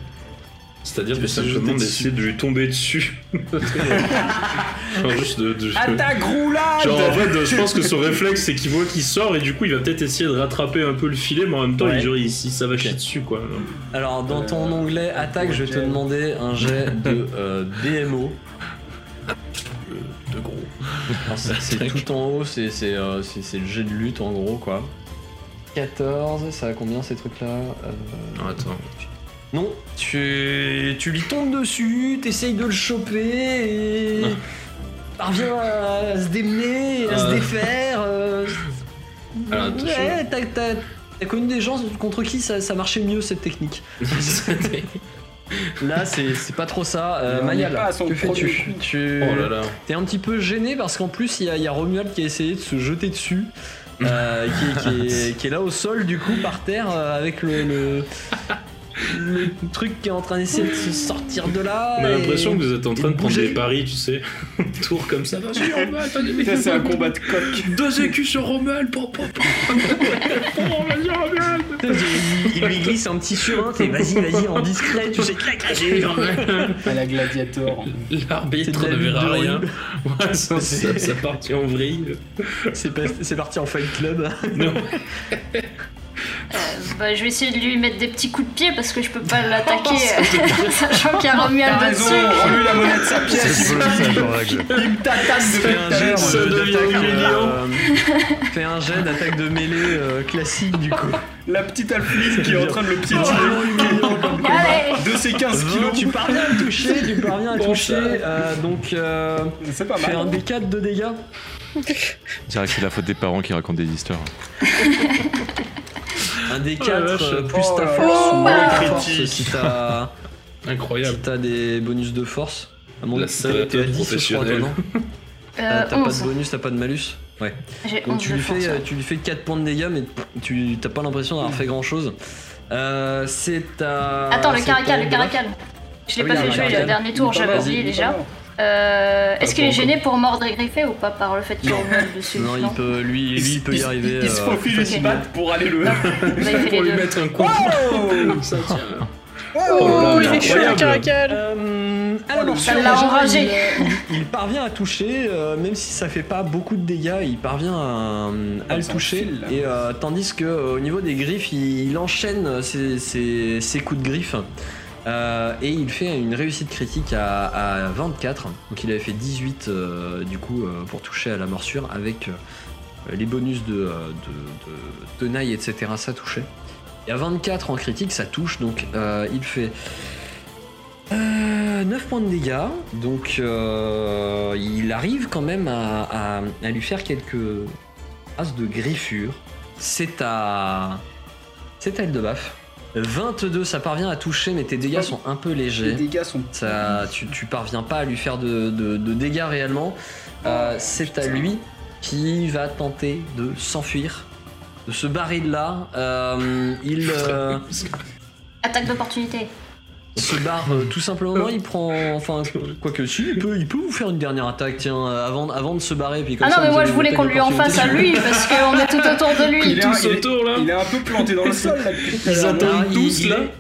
[0.85, 3.19] C'est-à-dire que simplement jeter d'essayer de lui tomber dessus.
[3.35, 8.55] Genre juste de, de- Attaque roulade Genre en fait, je pense que son réflexe c'est
[8.55, 11.09] qu'il voit qu'il sort et du coup il va peut-être essayer de rattraper un peu
[11.09, 12.03] le filet, mais en même temps Ouais.
[12.03, 13.41] il ici ça va chier dessus quoi.
[13.93, 18.33] Alors, dans ton Euh, onglet attaque, je vais te demander un jet de euh, BMO.
[19.29, 19.35] Euh,
[20.35, 20.55] de gros.
[21.37, 23.21] C'est tout en haut, c'est c'est, euh,
[23.53, 24.83] le jet de lutte en gros quoi.
[25.75, 27.47] 14, ça a combien ces trucs là
[28.39, 28.77] Non, attends.
[29.53, 34.23] Non, tu, tu lui tombes dessus, t'essayes de le choper et
[35.17, 37.33] parvient à se démener, à se Ah.
[37.33, 38.01] défaire.
[38.03, 38.47] euh,
[39.51, 39.87] Alors, attention.
[39.87, 40.81] ouais, t'as, t'as-
[41.19, 43.83] t'as connu des gens contre qui ça, ça marchait mieux cette technique.
[45.83, 47.17] Là, c'est, c'est pas trop ça.
[47.23, 48.79] Euh, Mais on Mayal, n'est pas à son que fais-tu coup.
[48.81, 49.23] tu...
[49.23, 49.63] oh là là.
[49.87, 52.13] T'es un petit peu gêné parce qu'en plus, il y, a- il y a Romuald
[52.13, 53.45] qui a essayé de se jeter dessus.
[54.03, 57.17] euh, qui, est- qui est, qui est là au sol, du coup, par terre, euh,
[57.19, 58.05] avec le, le,
[59.19, 61.97] le truc qui est en train d'essayer de se sortir de là.
[62.01, 64.23] On a et- l'impression que vous êtes en train de prendre des paris, tu sais.
[64.83, 65.39] Tour comme ça.
[65.41, 67.77] Vas-y, Romuald, t'as Ça, c'est un combat de coq.
[67.77, 69.45] Deux écus sur Romuald, pom, pom, pom.
[70.59, 71.63] Oh, vas-y, Romuald.
[72.55, 75.79] il, lui glisse un petit surin, t'es vas-y, vas-y, en discret, tu sais, clac, clac,
[76.87, 77.85] À la gladiator.
[78.29, 79.61] L'arbitre ne verra rien.
[80.05, 82.17] Ouais, ça, ça, ça partit en vrille.
[82.73, 84.29] c'est parti en fight club.
[84.57, 84.73] Non.
[86.55, 86.57] Euh,
[86.99, 89.11] bah, je vais essayer de lui mettre des petits coups de pied parce que je
[89.11, 90.23] peux pas l'attaquer euh,
[90.71, 92.05] sachant qu'il y a Romuald dessus.
[92.65, 93.71] la monnaie de sa pièce.
[93.71, 93.83] Il me.
[96.17, 96.65] Ça de-
[98.53, 101.07] fais un jet d'attaque de mêlée euh, classique du coup.
[101.47, 103.29] La petite alpheline qui est en train de le piétiner.
[104.49, 105.93] Allez De ses 15 kilos.
[105.99, 107.95] Tu parviens à le toucher, tu parviens à toucher.
[108.63, 109.39] donc, euh,
[109.73, 110.35] C'est pas fais un mal.
[110.35, 111.05] D4 de dégâts.
[111.77, 111.81] Je
[112.49, 114.19] dirais que c'est la faute des parents qui racontent des histoires.
[116.59, 117.23] Un D4 Oh la vache.
[117.33, 119.29] euh, plus Oh ta force ou moins ta Oh, force critique.
[119.29, 120.11] si t'as
[120.67, 121.15] Incroyable.
[121.17, 122.71] si t'as des bonus de force.
[123.03, 125.03] À mon La avis, salade t'es à 10 je crois, toi, non euh,
[125.59, 126.23] T'as pas de 11.
[126.25, 127.55] bonus, t'as pas de malus Ouais.
[128.07, 128.59] Donc 11 tu lui, force.
[128.61, 128.75] fais, ouais.
[128.75, 130.03] euh, tu lui fais 4 points de dégâts, mais
[130.43, 132.13] tu t'as pas l'impression d'avoir fait grand chose.
[132.73, 134.29] Euh, c'est ta.
[134.31, 135.47] Attends, le caracal, le caracal.
[136.09, 138.09] Je l'ai Ah pas oui, fait jouer le dernier tour, j'avais oublié déjà.
[138.09, 138.27] pas.
[138.61, 141.57] Euh, Est-ce Pas qu'il est gêné pour mordre et griffer ou pas par le fait
[141.57, 144.21] qu'il Romuald dessus Non, il peut, lui, lui, il peut y arriver.
[144.23, 145.03] Il se euh, faufile ok.
[145.03, 145.85] battre pour aller le.
[146.39, 146.97] Il fait Pour lui deux.
[146.97, 147.45] mettre un coup.
[147.45, 148.79] Oh Ça tient.
[149.55, 150.77] Oh, il est chaud le incroyable.
[150.77, 151.31] caracal.
[151.33, 153.49] Euh, à la Oh, morsure, ça l'a enragé.
[154.11, 157.75] Il, parvient à toucher, euh, même si ça fait pas beaucoup de dégâts, il parvient
[157.75, 158.31] à,
[158.69, 159.27] à le toucher.
[159.51, 163.81] et euh, tandis que euh, au niveau des griffes, il, il enchaîne ses, ses- ses
[163.81, 164.37] coups de griffes.
[165.09, 168.45] Euh, et il fait une réussite critique à, à 24.
[168.45, 172.31] Donc il avait fait 18 euh, du coup euh, pour toucher à la morsure avec
[173.11, 173.91] les bonus de,
[175.21, 175.93] de, de etc.
[175.97, 176.45] Ça touchait.
[177.07, 178.59] Et à 24 en critique, ça touche.
[178.59, 178.87] Donc
[179.33, 179.73] il fait
[181.13, 182.69] euh, 9 points de dégâts.
[182.95, 187.37] Donc il arrive quand même à, lui faire quelques,
[188.37, 189.33] As de griffure.
[189.79, 190.99] C'est à.
[191.79, 192.58] C'est à Eldebaf.
[192.95, 195.93] 22, ça parvient à toucher, mais tes dégâts sont un peu Les légers.
[195.93, 196.41] dégâts sont.
[196.53, 199.95] Ça, tu, tu parviens pas à lui faire de, de- de dégâts réellement.
[200.47, 201.59] Euh, c'est à lui
[202.01, 204.25] qui va tenter de s'enfuir,
[204.87, 205.89] de se barrer de là.
[205.97, 207.59] Euh, il euh,
[208.63, 209.49] Attaque d'opportunité.
[210.19, 211.49] Se barre euh, tout simplement.
[211.49, 212.43] Il prend, enfin,
[212.81, 215.49] quoi que si, il peut, il peut vous faire une dernière attaque, tiens, euh, avant,
[215.51, 216.23] avant de se barrer.
[216.25, 218.13] Puis comme Ah non, ça, mais moi je voulais qu'on lui en fasse à lui
[218.13, 219.61] parce qu'on est tout autour de lui.
[219.65, 220.57] Il est, il est- autour, là.
[220.61, 221.91] il est un peu planté dans le sol là
[222.27, 223.37] Ils attendent Ah, il- tous, il là.
[223.41, 223.51] est-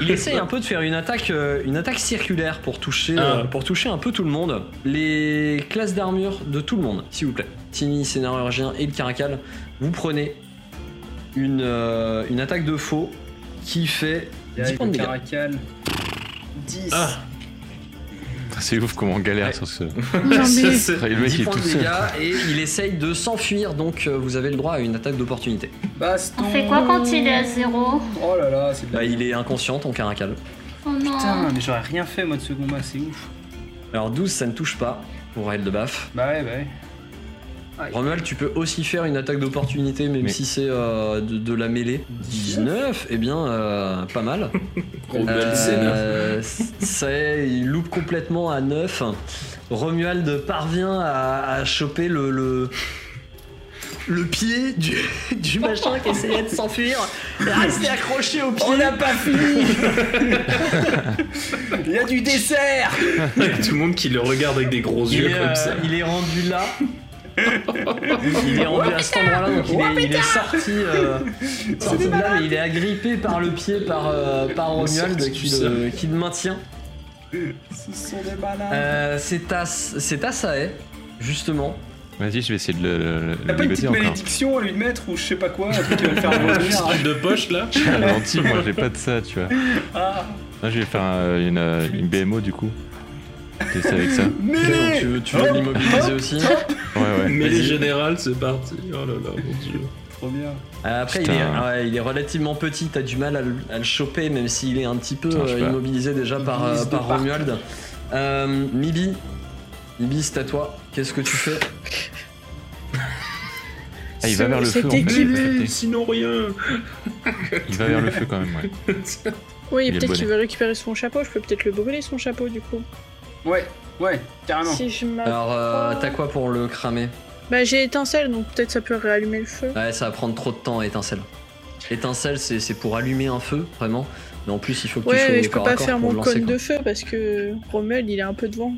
[0.00, 3.22] Il essaye un peu de faire une attaque, euh, une attaque circulaire pour toucher, Ah.
[3.40, 4.62] euh, pour toucher un peu tout le monde.
[4.84, 7.46] Les classes d'armure de tout le monde, s'il vous plaît.
[7.70, 9.38] Tini, Scénarurgien et le Caracal,
[9.80, 10.34] vous prenez
[11.36, 13.10] une, euh, une attaque de faux
[13.64, 15.02] qui fait 10 Avec points de dégâts.
[15.04, 15.58] caracal.
[16.66, 16.88] 10.
[16.92, 17.08] Ah.
[18.60, 19.52] C'est ouf comment on galère Ouais.
[19.52, 19.82] sur ce.
[19.84, 19.90] Non,
[20.24, 21.78] mais- C'est- Le mec 10 il est tout de seul.
[21.78, 21.88] dégâts
[22.20, 25.70] et il essaye de s'enfuir, donc euh, vous avez le droit à une attaque d'opportunité.
[25.98, 26.44] Baston.
[26.46, 29.04] On fait quoi quand il est à zéro Oh là là, c'est de la- Bah,
[29.04, 30.34] il est inconscient, ton Caracal.
[30.86, 30.98] Oh non.
[31.16, 33.28] Putain, mais j'aurais rien fait moi de ce combat, c'est ouf.
[33.92, 35.00] Alors 12, ça ne touche pas
[35.34, 36.10] pour elle de baf.
[36.14, 36.66] Bah ouais, bah ouais.
[37.92, 41.54] Romuald, tu peux aussi faire une attaque d'opportunité, même Mais- si c'est euh, de, de
[41.54, 42.04] la mêlée.
[42.10, 44.50] 19, eh bien, euh, pas mal.
[45.08, 45.92] Romuald, c'est neuf.
[45.96, 46.42] Euh,
[46.78, 49.02] ça est, il loupe complètement à 9.
[49.70, 52.70] Romuald parvient à, à choper le, le,
[54.06, 54.96] le pied du,
[55.36, 56.98] du machin qui essayait de s'enfuir
[57.40, 58.66] et rester accroché au pied.
[58.68, 59.64] On n'a pas fini
[61.86, 62.90] Il y a du dessert
[63.36, 65.54] Avec tout le monde qui le regarde avec des gros il, yeux est, comme euh,
[65.54, 65.74] ça.
[65.82, 66.64] il est rendu là.
[68.46, 71.18] Il est rendu à cet endroit-là, donc il est, il est sorti, euh,
[71.80, 75.50] sorti de là, mais il est agrippé par le pied par, euh, par Romuald qui
[75.60, 76.56] le, qui le maintient.
[77.32, 77.38] Ce
[77.92, 80.70] sont des malades Euh, c'est à, c'est à Sae,
[81.20, 81.76] justement.
[82.20, 84.00] Vas-y, je vais essayer de le, T'as pas une petite encore.
[84.00, 86.30] malédiction à lui mettre ou je sais pas quoi, un truc qui va le faire
[86.46, 87.68] revenir Truc de poche là.
[87.88, 89.48] Ah, gentil, moi j'ai pas de ça, tu vois.
[89.96, 90.24] Ah
[90.62, 92.70] Là, je vais faire un- une, euh, une BMO du coup.
[93.72, 94.22] Tester avec ça.
[94.42, 96.36] Mais tu veux, tu veux l'immobiliser aussi.
[96.36, 97.28] Ouais, ouais.
[97.28, 98.74] Mais les générales, c'est parti.
[98.92, 99.80] Oh là là, mon dieu.
[100.12, 100.50] Trop bien.
[100.86, 103.78] Euh, Après, il est, ouais, il est relativement petit, t'as du mal à le, à
[103.78, 107.08] le choper, même s'il est un petit peu Putain, euh, immobilisé déjà par, euh, par.
[107.08, 107.56] Romuald.
[108.12, 109.12] Euh, Mibi,
[109.98, 110.76] Mibi, c'est à toi.
[110.92, 111.58] Qu'est-ce que tu fais
[114.22, 115.66] Ah, il va vers le feu en fait.
[115.66, 116.46] Sinon rien.
[117.68, 118.94] Il va vers le feu quand même, ouais.
[119.70, 121.22] Oui, peut-être qu'il veut récupérer son chapeau.
[121.24, 122.80] Je peux peut-être le brûler son chapeau du coup.
[123.44, 123.64] Ouais,
[124.00, 124.72] ouais, carrément.
[124.72, 127.08] Si je m'app- Alors, euh, t'as quoi pour le cramer?
[127.50, 129.70] Bah j'ai étincelle, donc peut-être ça peut réallumer le feu.
[129.76, 131.20] Ouais, ça va prendre trop de temps, étincelle.
[131.90, 134.06] Étincelle, c'est c'est pour allumer un feu, vraiment.
[134.46, 135.70] Mais en plus, il faut que tu Ouais, sois mais au je peux corps à
[135.70, 136.52] pas corps faire pour mon le lancer, cône quoi.
[136.54, 138.72] de feu parce que Rommel il est un peu devant.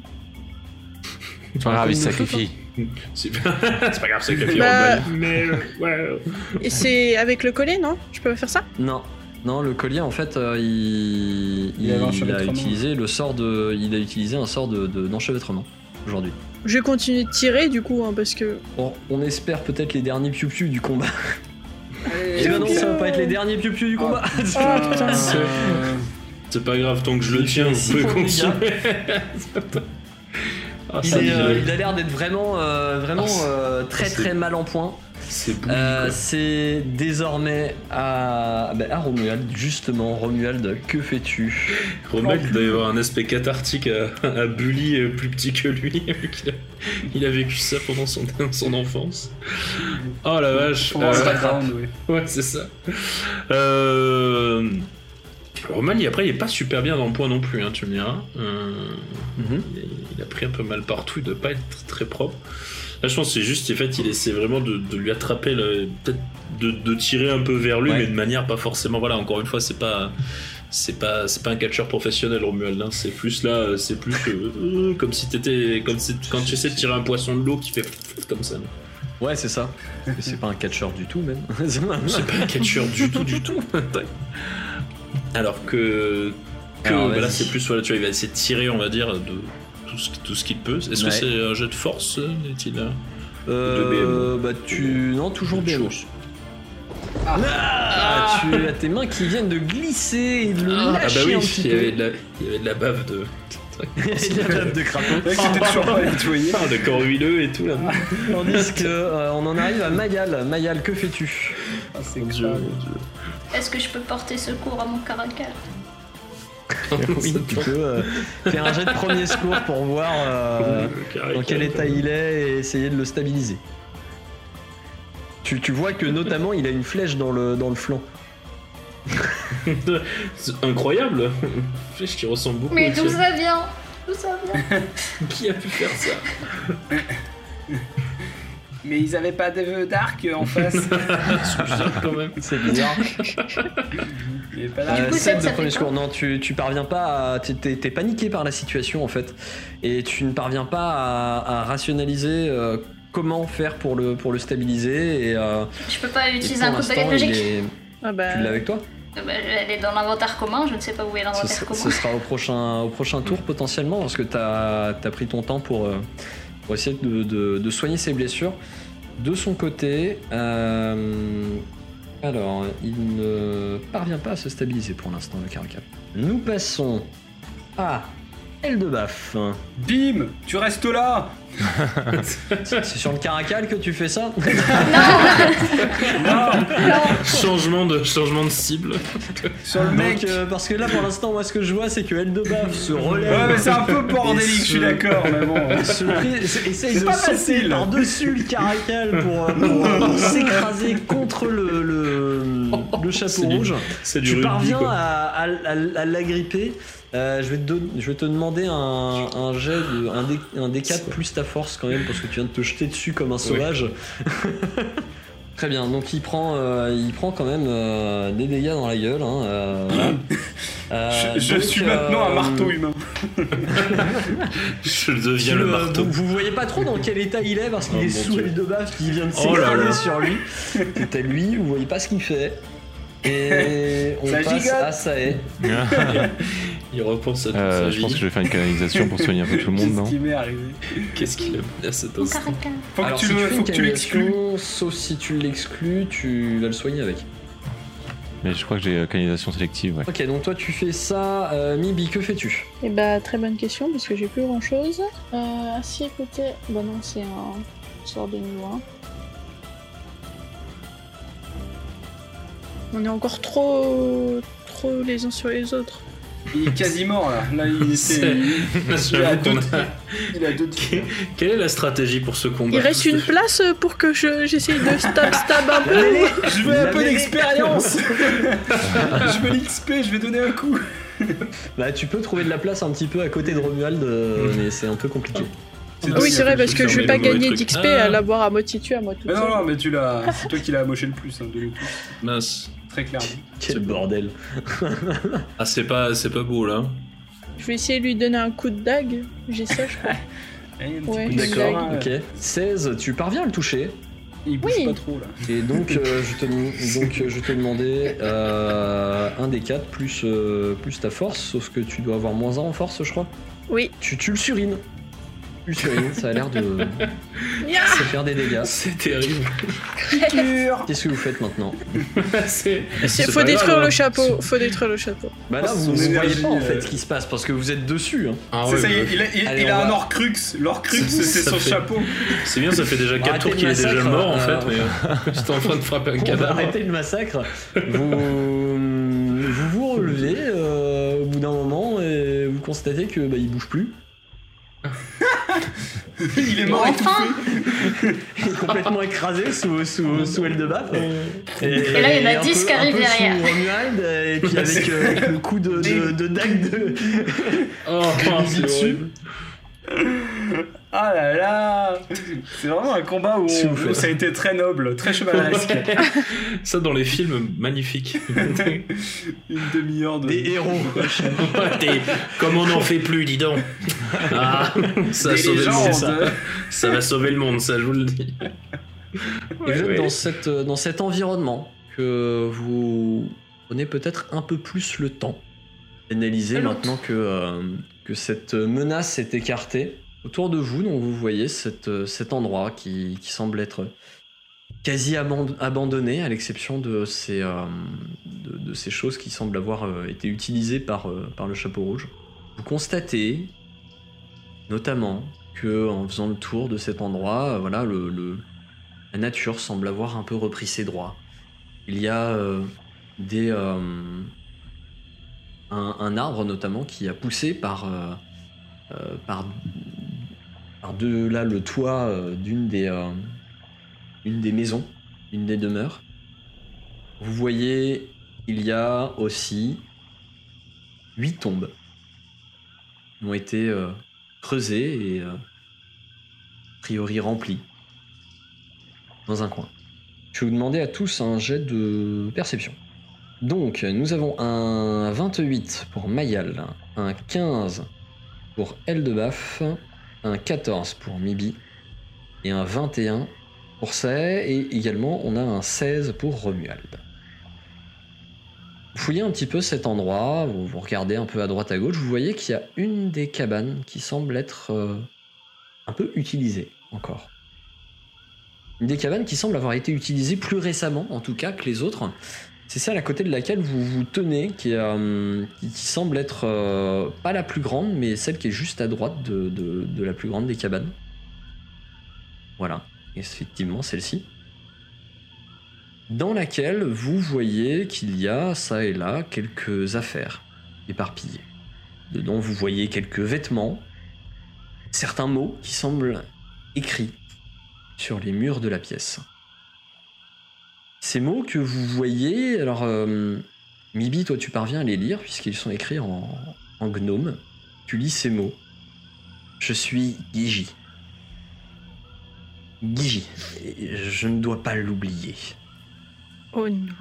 [1.52, 2.50] C'est pas grave, il se sacrifie.
[3.14, 3.30] C'est
[3.94, 6.20] c'est pas grave, c'est que Bah- Mais euh, ouais.
[6.62, 7.96] Et c'est avec le collet, non?
[8.12, 8.64] Je peux pas faire ça?
[8.78, 9.02] Non,
[9.46, 11.90] non, le collier en fait, euh, il, Il
[12.32, 15.64] a utilisé le sort de, il a utilisé un sort de de- d'enchevêtrement
[16.06, 16.32] aujourd'hui.
[16.64, 18.58] Je vais continuer de tirer du coup, hein, parce que.
[18.76, 21.06] Bon, on espère peut-être les derniers piou piou du combat.
[22.38, 24.22] Et ben non, ça va pas être les derniers piou piou du combat.
[24.24, 24.30] Ah
[24.90, 25.12] putain.
[26.50, 28.52] C'est pas grave, tant que je le tiens, points de continuer.
[30.92, 34.08] Ah, Il, ça, est, euh, il- a l'air d'être vraiment, euh, vraiment Ah, euh, très
[34.08, 34.94] très mal en point.
[35.28, 40.14] C'est Euh, c'est désormais à, bah, à Romuald, justement.
[40.16, 41.74] Romuald, que fais-tu?
[42.10, 45.68] Rommel, il doit y avoir un aspect cathartique à, à Bully euh, plus petit que
[45.68, 46.02] lui.
[46.06, 46.52] il, a,
[47.14, 49.30] il a vécu ça pendant son, son enfance.
[50.24, 50.94] Oh la vache.
[50.96, 51.88] Euh, background, ouais.
[52.14, 52.68] Ouais, c'est ça.
[53.50, 54.70] Euh...
[55.70, 57.94] Roman, après, il est pas super bien dans le point non plus, hein, tu me
[57.94, 58.22] diras.
[58.38, 58.72] Euh,
[59.38, 59.62] Mhm.
[59.74, 59.82] il,
[60.16, 62.36] il a pris un peu mal partout, il doit pas être très propre.
[63.06, 65.54] Là, je pense que c'est juste, en fait, il essaie vraiment de, de lui attraper,
[65.54, 66.18] peut-être
[66.60, 67.98] de, de tirer un peu vers lui, Ouais.
[68.00, 68.98] mais de manière pas forcément.
[68.98, 70.10] Voilà, encore une fois, c'est pas.
[70.70, 72.82] C'est pas, c'est pas un catcheur professionnel, Romuald.
[72.82, 72.88] hein.
[72.90, 76.70] C'est plus là, euh, c'est plus euh, comme si t'étais, comme si- quand tu essaies
[76.70, 77.86] de tirer un poisson de l'eau qui fait
[78.28, 78.56] comme ça.
[79.20, 79.72] Ouais, c'est ça.
[80.18, 81.38] C'est pas un catcheur du tout, même.
[81.68, 81.94] C'est pas
[82.42, 83.62] un catcheur du tout, du tout.
[85.34, 86.32] Alors que,
[86.82, 87.30] que Alors, bah là vas-y.
[87.32, 89.40] c'est plus voilà, tu vois, il va essayer de tirer, on va dire, de
[89.96, 90.78] tout ce, tout ce qu'il peut.
[90.78, 91.10] Est-ce Ouais.
[91.10, 92.90] que c'est un jet de force, euh, est-il là
[93.48, 95.12] Euh, bah tu...
[95.14, 95.88] Non, toujours BMO.
[97.26, 101.24] Ah, tu as tes mains qui viennent de glisser et de le Ah bah lâcher
[101.26, 102.08] oui, un petit il y, avait de la,
[102.40, 103.24] il y avait de la bave de.
[103.98, 105.04] Il y a la bave de crapaud.
[105.22, 106.50] Le mec était toujours pas nettoyé.
[106.54, 107.76] Ah, de corps huileux et tout là.
[108.32, 110.44] Tandis que euh, on en arrive à Mayal.
[110.48, 111.54] Mayal, que fais-tu?
[111.94, 112.20] Ah, c'est.
[113.54, 115.48] Est-ce que je peux porter secours à mon caracal
[117.22, 118.02] Oui, tu peux euh,
[118.44, 121.64] faire un jet de premier secours pour voir euh, carré dans quel carré.
[121.66, 123.56] état il est et essayer de le stabiliser.
[125.42, 128.02] Tu, tu vois que notamment il a une flèche dans le, dans le flanc.
[130.36, 131.30] C'est incroyable.
[131.42, 131.62] Une
[131.94, 132.74] flèche qui ressemble beaucoup.
[132.74, 133.62] Mais d'où ça vient?
[134.08, 134.82] D'où ça vient?
[135.28, 136.10] Qui a pu faire ça?
[138.86, 140.74] Mais ils avaient pas de d'arc en face.
[141.44, 142.30] C'est bizarre quand même.
[142.40, 142.94] C'est bizarre.
[144.56, 145.08] Il pas Euh, d'arc.
[145.10, 145.92] coup, Seb Seb, de ça premier secours.
[145.92, 147.38] Non, tu, tu parviens pas à.
[147.40, 149.34] t'es- paniqué par la situation en fait.
[149.82, 152.78] Et tu ne parviens pas à, à rationaliser euh,
[153.12, 155.30] comment faire pour le, pour le stabiliser.
[155.30, 157.62] Et, euh, Je peux pas utiliser un coup de baguette magique est-
[158.02, 158.78] Ah bah, Tu l'as avec toi
[159.16, 161.80] Euh, bah, Elle est dans l'inventaire commun, je ne sais pas où est l'inventaire commun.
[161.80, 165.60] ce sera au prochain, au prochain tour potentiellement parce que tu as, pris ton temps
[165.60, 165.96] pour, euh,
[166.66, 168.52] pour essayer de, soigner ses blessures.
[169.24, 171.56] De son côté, euh,
[172.22, 175.82] alors il ne parvient pas à se stabiliser pour l'instant le caracal.
[176.14, 177.02] Nous passons
[177.78, 178.02] à
[178.64, 179.36] de Baf.
[179.78, 181.28] Bim Tu restes là
[182.64, 184.32] C'est sur le caracal que tu fais ça
[187.24, 188.94] Changement de, changement de cible.
[189.64, 191.88] Sur le mec Donc, euh, Parce que là pour l'instant moi ce que je vois
[191.88, 193.30] c'est que Elle de Baf se relève.
[193.32, 195.84] Ouais, mais c'est un peu bordélique, Et je suis d'accord, mais bon.
[195.84, 196.04] se
[196.68, 197.68] essaye C'est de pas sauter facile.
[197.68, 202.42] par-dessus le caracal pour, euh, pour, euh, pour s'écraser contre le, le,
[203.02, 203.74] le chapeau C'est du- rouge.
[204.02, 204.90] C'est du Tu rugby, parviens quoi.
[204.92, 206.72] à, à- à- à l'agripper.
[207.14, 208.72] Euh, je, vais te don- je vais te demander un,
[209.34, 212.34] un jet de un, D, un D4 plus ta force quand même parce que tu
[212.34, 213.86] viens de te jeter dessus comme un sauvage.
[215.56, 218.96] Très bien, donc il prend, euh, il prend quand même euh, des dégâts dans la
[218.96, 219.22] gueule.
[219.22, 219.88] hein, euh.
[220.92, 222.92] Euh, Je, je donc, suis maintenant un marteau humain.
[224.84, 226.04] Je deviens le le- marteau.
[226.04, 228.36] Vous, vous voyez pas trop dans quel état il est parce qu'il Oh, est sous
[228.36, 230.36] de baffe qui vient de Oh s'écraser sur lui.
[230.94, 232.52] C'est à lui, vous voyez pas ce qu'il fait.
[233.26, 234.72] Et on Ça passe gigote.
[234.82, 235.36] à Sae.
[236.94, 239.20] Il repense à toute Euh, sa je pense que je vais faire une canalisation pour
[239.20, 240.58] soigner un peu tout le monde, Qu'est-ce non qui m'est arrivé
[241.14, 242.40] Qu'est-ce qu'il a fait à cet instant.
[242.94, 244.24] Faut que Alors tu si le, tu fais faut une que tu l'exclues.
[244.30, 247.16] canalisation, sauf si tu l'exclus, tu vas le soigner avec.
[248.44, 250.04] Mais je crois que j'ai euh, canalisation sélective, ouais.
[250.08, 251.50] Ok, donc toi tu fais ça.
[251.52, 252.64] Euh, Mibi, que fais-tu?
[252.82, 255.02] Et bah, très bonne question parce que j'ai plus grand chose.
[255.34, 255.80] Euh, à
[256.16, 256.42] côté.
[256.68, 258.80] Bah non, c'est un sort de niveau 1.
[262.96, 264.40] On est encore trop.
[264.66, 266.00] trop les uns sur les autres.
[266.54, 267.42] Il est quasi mort là.
[267.56, 267.96] Là, il était.
[267.96, 268.36] C'est-
[269.12, 269.86] Il a deux qu'on a-
[270.34, 271.02] Il a deux tirs.
[271.36, 274.78] Quelle est la stratégie pour ce combat Il reste une place pour que je- j'essaye
[274.78, 276.04] de stab stab un peu.
[276.56, 277.96] Je veux un peu d'expérience
[278.78, 280.78] Je veux l'XP, je vais donner un coup
[281.78, 284.52] Bah tu peux trouver de la place un petit peu à côté de Romuald, euh,
[284.56, 285.42] mais c'est un peu compliqué.
[286.04, 288.04] Ah oui, c'est vrai, parce que je vais pas gagner d'XP Ah.
[288.04, 290.22] à l'avoir à moitié tué à moi toute Mais non, non, mais tu l'as.
[290.32, 291.86] C'est toi qui l'as amoché le plus, hein, de nous tous.
[292.22, 292.70] Mince.
[292.90, 293.26] Très clairement.
[293.60, 294.30] Quel bordel.
[295.58, 296.84] Ah, c'est pas, c'est pas beau là.
[297.58, 299.24] Je vais essayer de lui donner un coup de dague.
[299.48, 300.12] J'ai ça, je crois.
[301.06, 302.08] Ouais, D'accord, ok.
[302.34, 303.90] 16, tu parviens à le toucher.
[304.46, 304.84] Il bouge Oui.
[304.84, 305.26] pas trop là.
[305.48, 310.20] Et donc, euh, je, te, donc euh, je te demandais euh, un des 4 plus,
[310.24, 313.26] euh, plus ta force, sauf que tu dois avoir moins 1 en force, je crois.
[313.70, 313.90] Oui.
[314.00, 314.76] Tu, tu le surines.
[316.12, 316.84] Ça a l'air de, de
[318.10, 318.60] faire des dégâts.
[318.64, 319.44] C'est terrible.
[320.86, 321.74] Qu'est-ce que vous faites maintenant
[322.46, 322.82] c'est.
[323.30, 323.90] Faut détruire grave, le hein.
[323.90, 324.40] chapeau.
[324.40, 325.30] Faut détruire le chapeau.
[325.50, 326.60] Bah là, vous ne voyez pas en euh.
[326.60, 328.28] fait ce qui se passe parce que vous êtes dessus.
[328.28, 328.34] hein.
[328.52, 329.88] Ah c'est ouais, ça, bah, il, a, il- Allez, il a on un.
[329.88, 331.96] L'Horcrux, Ça c'est fait- son chapeau.
[332.44, 334.36] C'est bien, ça fait déjà 4 Arrêtez tours le qu'il est déjà massacre, mort en
[334.38, 336.52] euh, fait, mais euh, j'étais en train de frapper un cadavre.
[336.52, 337.42] arrêter le massacre.
[337.88, 343.48] Vous vous, vous relevez euh, au bout d'un moment et vous constatez que bah, il
[343.50, 343.88] bouge plus.
[346.36, 348.14] Il est mort Enfin étouffé.
[348.38, 350.90] Il est complètement écrasé sous, sous, sous Eldebaf.
[351.60, 353.36] Et, Et là, il y en a un 10 peu- qui arrivent derrière.
[353.36, 356.94] Sous Romuald, et puis avec, euh, avec le coup de, de, de dague de.
[357.90, 358.02] Oh,
[358.62, 358.96] dessus.
[360.92, 361.98] Ah là là
[362.60, 365.76] C'est vraiment un combat où, on- où ça a été très noble, très chevaleresque.
[366.64, 368.16] Ça dans les films, magnifique.
[369.50, 370.28] Une demi-heure de.
[370.28, 370.80] Des héros.
[372.38, 373.58] Comme on n'en fait plus, dis donc.
[374.32, 374.72] Ah,
[375.12, 376.18] ça a sauvé le monde, ça.
[376.70, 378.34] Ça va sauver le monde, ça, je vous le dis.
[379.14, 379.18] Et
[379.58, 379.96] vous êtes Ouais.
[379.96, 383.28] dans, cette, dans cet environnement que vous
[383.66, 385.38] prenez peut-être un peu plus le temps
[386.10, 387.62] d'analyser maintenant que, euh,
[388.04, 389.96] que cette menace est écartée.
[390.26, 391.46] Autour de vous, donc vous voyez
[391.86, 393.86] euh, cet endroit qui, semble être
[394.82, 397.64] quasi aban- abandonné, à l'exception de ces, euh,
[398.24, 402.08] de, ces choses qui semblent avoir euh, été utilisées par, le chapeau rouge.
[402.56, 403.46] Vous constatez
[404.68, 405.22] notamment
[405.54, 410.34] que en faisant le tour de cet endroit, voilà, la nature semble avoir un peu
[410.34, 411.14] repris ses droits.
[411.86, 412.36] Il y a
[413.20, 413.52] des
[415.70, 417.86] un, arbre notamment qui a poussé par
[419.26, 419.44] par
[420.98, 423.10] de là le toit euh, d'une des euh,
[424.24, 424.84] une des maisons
[425.32, 426.02] une des demeures.
[427.20, 428.08] Vous voyez,
[428.46, 429.78] il y a aussi
[431.16, 431.70] huit tombes
[433.24, 433.90] ont été euh,
[434.42, 435.36] creusées et a
[436.82, 437.58] priori remplies
[439.26, 439.68] dans un coin.
[440.32, 442.72] Je vais vous demander à tous un jet de perception.
[443.42, 446.66] Donc, nous avons un 28 pour Mayal,
[446.96, 447.84] un 15
[448.54, 449.62] pour Eldebaf,
[450.26, 451.54] un 14 pour Mibi
[452.44, 453.26] et un 21
[453.80, 456.80] pour Sae, et également on a un 16 pour Romuald.
[458.94, 461.96] Vous fouillez un petit peu cet endroit, vous, regardez un peu à droite à gauche,
[461.96, 464.96] vous voyez qu'il y a une des cabanes qui semble être euh,
[465.86, 467.28] un peu utilisée encore.
[468.80, 471.82] Une des cabanes qui semble avoir été utilisée plus récemment, en tout cas, que les
[471.82, 472.10] autres.
[472.68, 477.32] C'est celle à côté de laquelle vous vous tenez, qui, euh, semble être euh, pas
[477.32, 480.28] la plus grande, mais celle qui est juste à droite de, de- de la plus
[480.28, 480.90] grande des cabanes.
[482.58, 484.24] Voilà, effectivement, celle-ci.
[486.10, 490.42] Dans laquelle vous voyez qu'il y a, ça et là, quelques affaires
[490.88, 491.40] éparpillées.
[492.12, 493.80] Dedans, vous voyez quelques vêtements,
[494.90, 496.22] certains mots qui semblent
[496.76, 497.12] écrits
[497.96, 499.20] sur les murs de la pièce.
[501.08, 503.38] Ces mots que vous voyez, alors euh,
[503.94, 506.28] Mibi, toi tu parviens à les lire puisqu'ils sont écrits en,
[506.80, 507.36] en gnome.
[507.86, 508.52] Tu lis ces mots.
[509.60, 510.66] Je suis Gigi.
[512.82, 513.28] Gigi.
[514.10, 515.36] Je ne dois pas l'oublier.
[516.52, 516.92] Oh non.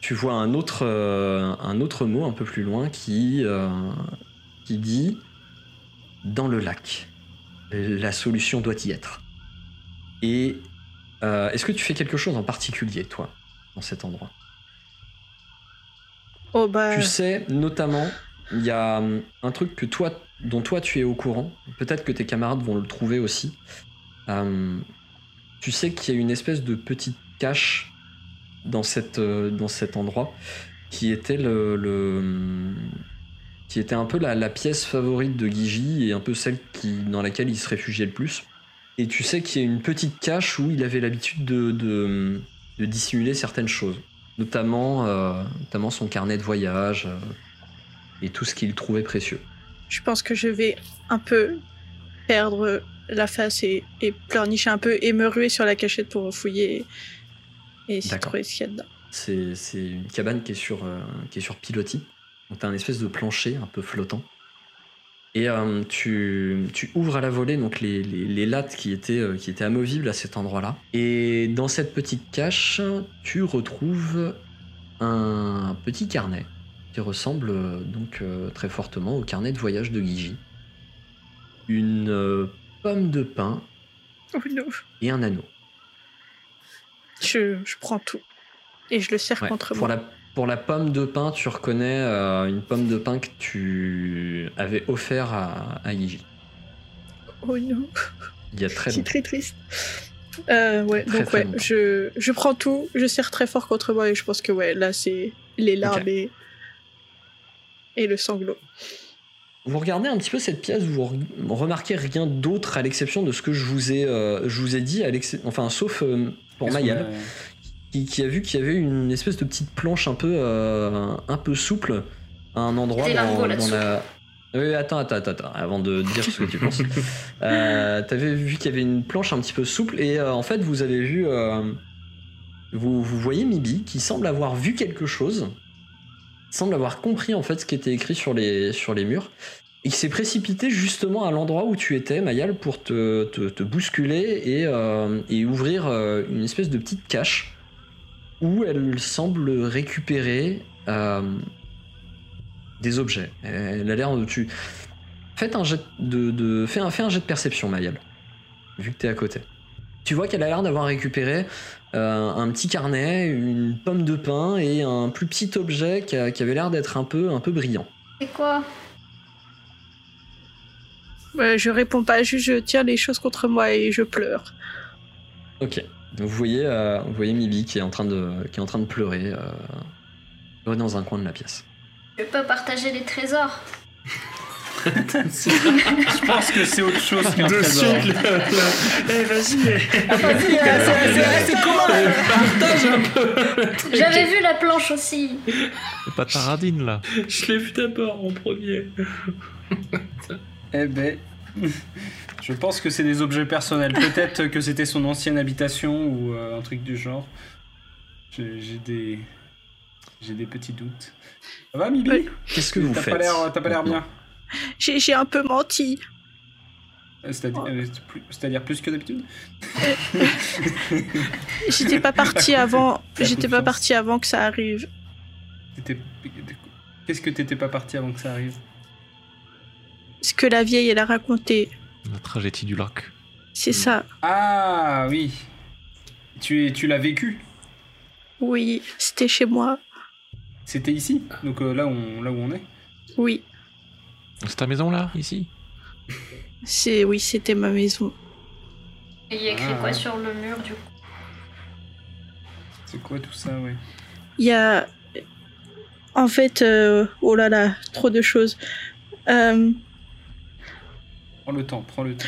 [0.00, 3.68] Tu vois un autre, euh, un autre mot un peu plus loin qui, euh,
[4.64, 5.18] qui dit
[6.24, 7.06] dans le lac.
[7.70, 9.20] La solution doit y être.
[10.22, 10.56] Et
[11.24, 13.38] euh, est-ce que tu fais quelque chose en particulier, toi,
[13.76, 14.34] dans cet endroit?
[16.54, 16.80] Oh bah.
[16.88, 21.04] Tu sais, notamment, il y a hum, un truc que toi, dont toi tu es
[21.04, 21.60] au courant.
[21.76, 23.58] Peut-être que tes camarades vont le trouver aussi.
[24.28, 24.84] Hum,
[25.60, 27.98] tu sais qu'il y a une espèce de petite cache
[28.64, 30.34] dans, cette, euh, dans cet endroit
[30.90, 32.92] qui était le, le- hum,
[33.68, 37.04] qui était un peu la, la pièce favorite de Gigi et un peu celle qui,
[37.04, 38.44] dans laquelle il se réfugiait le plus.
[38.96, 42.40] Et tu sais qu'il y a une petite cache où il avait l'habitude de, de,
[42.78, 43.96] de dissimuler certaines choses
[44.38, 47.18] notamment, euh, notamment son carnet de voyage euh,
[48.22, 49.40] et tout ce qu'il trouvait précieux.
[49.88, 50.76] Je pense que je vais
[51.08, 51.58] un peu
[52.26, 56.34] perdre la face et, et pleurnicher un peu et me ruer sur la cachette pour
[56.34, 56.84] fouiller
[57.88, 58.84] et essayer de trouver ce qu'il y a dedans.
[59.10, 62.02] C'est c'est une cabane qui est sur, euh, qui est sur pilotis.
[62.50, 64.22] Donc t'as un espèce de plancher un peu flottant.
[65.36, 69.18] Et euh, tu, tu ouvres à la volée donc les, les- les lattes qui étaient,
[69.18, 70.76] euh, qui étaient amovibles à cet endroit-là.
[70.92, 72.80] Et dans cette petite cache,
[73.24, 74.36] tu retrouves
[75.00, 76.46] un petit carnet
[76.92, 78.22] qui ressemble euh, donc
[78.54, 80.36] très fortement au carnet de voyage de Gigi.
[81.66, 82.48] Une
[82.82, 83.60] pomme de pain
[84.34, 84.38] Oh
[85.00, 85.44] et un anneau.
[87.20, 88.20] Je, je prends tout.
[88.90, 89.96] Et je le serre Ouais, contre pour, moi.
[89.96, 94.50] la, pour la pomme de pain, tu reconnais euh, une pomme de pain que tu
[94.56, 96.24] avais offert à, à Gigi.
[97.46, 97.86] Oh non.
[98.52, 99.10] Il y a très C'est longtemps.
[99.10, 99.54] très triste.
[100.50, 101.58] Euh, ouais, Très, donc très ouais, longtemps.
[101.58, 104.74] je, je prends tout, je serre très fort contre moi et je pense que ouais,
[104.74, 106.28] là c'est les larmes et,
[107.96, 108.56] et le sanglot.
[109.66, 113.30] Vous regardez un petit peu cette pièce, vous re- remarquez rien d'autre à l'exception de
[113.32, 115.10] ce que je vous ai, euh, je vous ai dit, à
[115.44, 117.08] enfin sauf euh, pour Mayal, a-
[117.94, 121.14] qui, qui a vu qu'il y avait une espèce de petite planche un peu, euh,
[121.28, 122.02] un peu souple
[122.56, 124.02] à un endroit dans, dans la.
[124.52, 126.82] Oui, attends, attends, attends, avant de dire ce que tu penses.
[127.42, 130.42] Euh, T'avais vu qu'il y avait une planche un petit peu souple et euh, en
[130.42, 131.72] fait vous avez vu, euh,
[132.72, 135.50] vous, vous voyez Mibi qui semble avoir vu quelque chose,
[136.50, 139.30] semble avoir compris en fait ce qui était écrit sur les, sur les murs
[139.84, 143.62] et qui s'est précipité justement à l'endroit où tu étais, Mayal, pour te, te, te
[143.62, 144.62] bousculer et,
[145.28, 145.86] et ouvrir
[146.30, 147.53] une espèce de petite cache
[148.40, 151.22] où elle semble récupérer euh,
[152.80, 153.30] des objets.
[153.42, 154.24] Elle a l'air de.
[154.24, 154.48] Tu...
[155.36, 156.64] Faites un jet de, de...
[156.66, 157.98] Fais, un, fais un jet de perception, Mayal,
[158.78, 159.40] vu que t'es à côté.
[160.04, 161.46] Tu vois qu'elle a l'air d'avoir récupéré
[161.94, 166.30] euh, un petit carnet, une pomme de pain et un plus petit objet qui, a-
[166.30, 167.86] qui avait l'air d'être un peu, un peu brillant.
[168.20, 168.62] C'est quoi?
[171.34, 174.54] Ouais, je réponds pas, juste je tiens les choses contre moi et je pleure.
[175.60, 175.82] Ok.
[176.14, 178.66] Donc vous voyez, euh, vous voyez Mibi qui est en train de, qui est en
[178.66, 179.36] train de pleurer, euh,
[180.62, 181.64] pleurer dans un coin de la pièce.
[182.18, 183.60] Je peux partager les trésors.
[184.84, 188.02] Je pense que c'est autre chose qu'un De trésor.
[188.02, 188.38] suite, là, là.
[189.08, 189.58] Eh, vas-y,
[191.46, 191.86] c'est commun
[192.28, 193.34] partage un peu.
[193.96, 195.38] J'avais vu la planche aussi.
[196.16, 197.00] Pas taradine là.
[197.28, 198.88] Je l'ai vu d'abord en premier.
[200.74, 201.18] Eh ben,
[202.42, 203.92] Je pense que c'est des objets personnels.
[203.92, 207.26] Peut-être que c'était son ancienne habitation ou euh, un truc du genre.
[208.30, 209.18] J'ai des.
[210.20, 211.12] J'ai des petits doutes.
[211.72, 212.10] Ça va, Mibi?
[212.10, 212.28] Oui.
[212.46, 214.04] Qu'est-ce que vous T'as faites pas l'air t'as pas l'air bien?
[214.78, 215.98] J'ai j'ai un peu menti.
[217.24, 219.22] Euh, C'est-à-dire euh, plus- c'est-à-dire plus que d'habitude?
[221.68, 223.02] J'étais pas partie avant.
[223.20, 224.88] J'étais pas partie avant que ça arrive.
[227.06, 228.54] Qu'est-ce que t'étais pas parti avant que ça arrive?
[230.24, 231.68] Ce que la vieille elle a raconté,
[232.10, 233.04] La tragédie du lac.
[233.52, 234.04] c'est ça.
[234.22, 235.30] Ah oui.
[236.40, 237.40] Tu, tu l'as vécu?
[238.40, 239.78] Oui, c'était chez moi.
[240.64, 241.22] C'était ici?
[241.42, 242.62] Donc euh, là, on, là où on est?
[243.18, 243.42] Oui,
[244.46, 245.46] C'est ta maison là, ici?
[246.64, 248.12] C'est oui, c'était ma maison.
[249.30, 249.92] Et il y a écrit Ah, quoi ouais.
[249.92, 250.78] sur le mur du coup?
[252.86, 253.76] C'est quoi tout ça, ouais?
[254.38, 254.86] Il y a.
[256.14, 258.56] En fait, euh, oh là là, trop de choses.
[259.28, 259.70] Euh,
[261.44, 262.26] Prends le temps, prends le temps.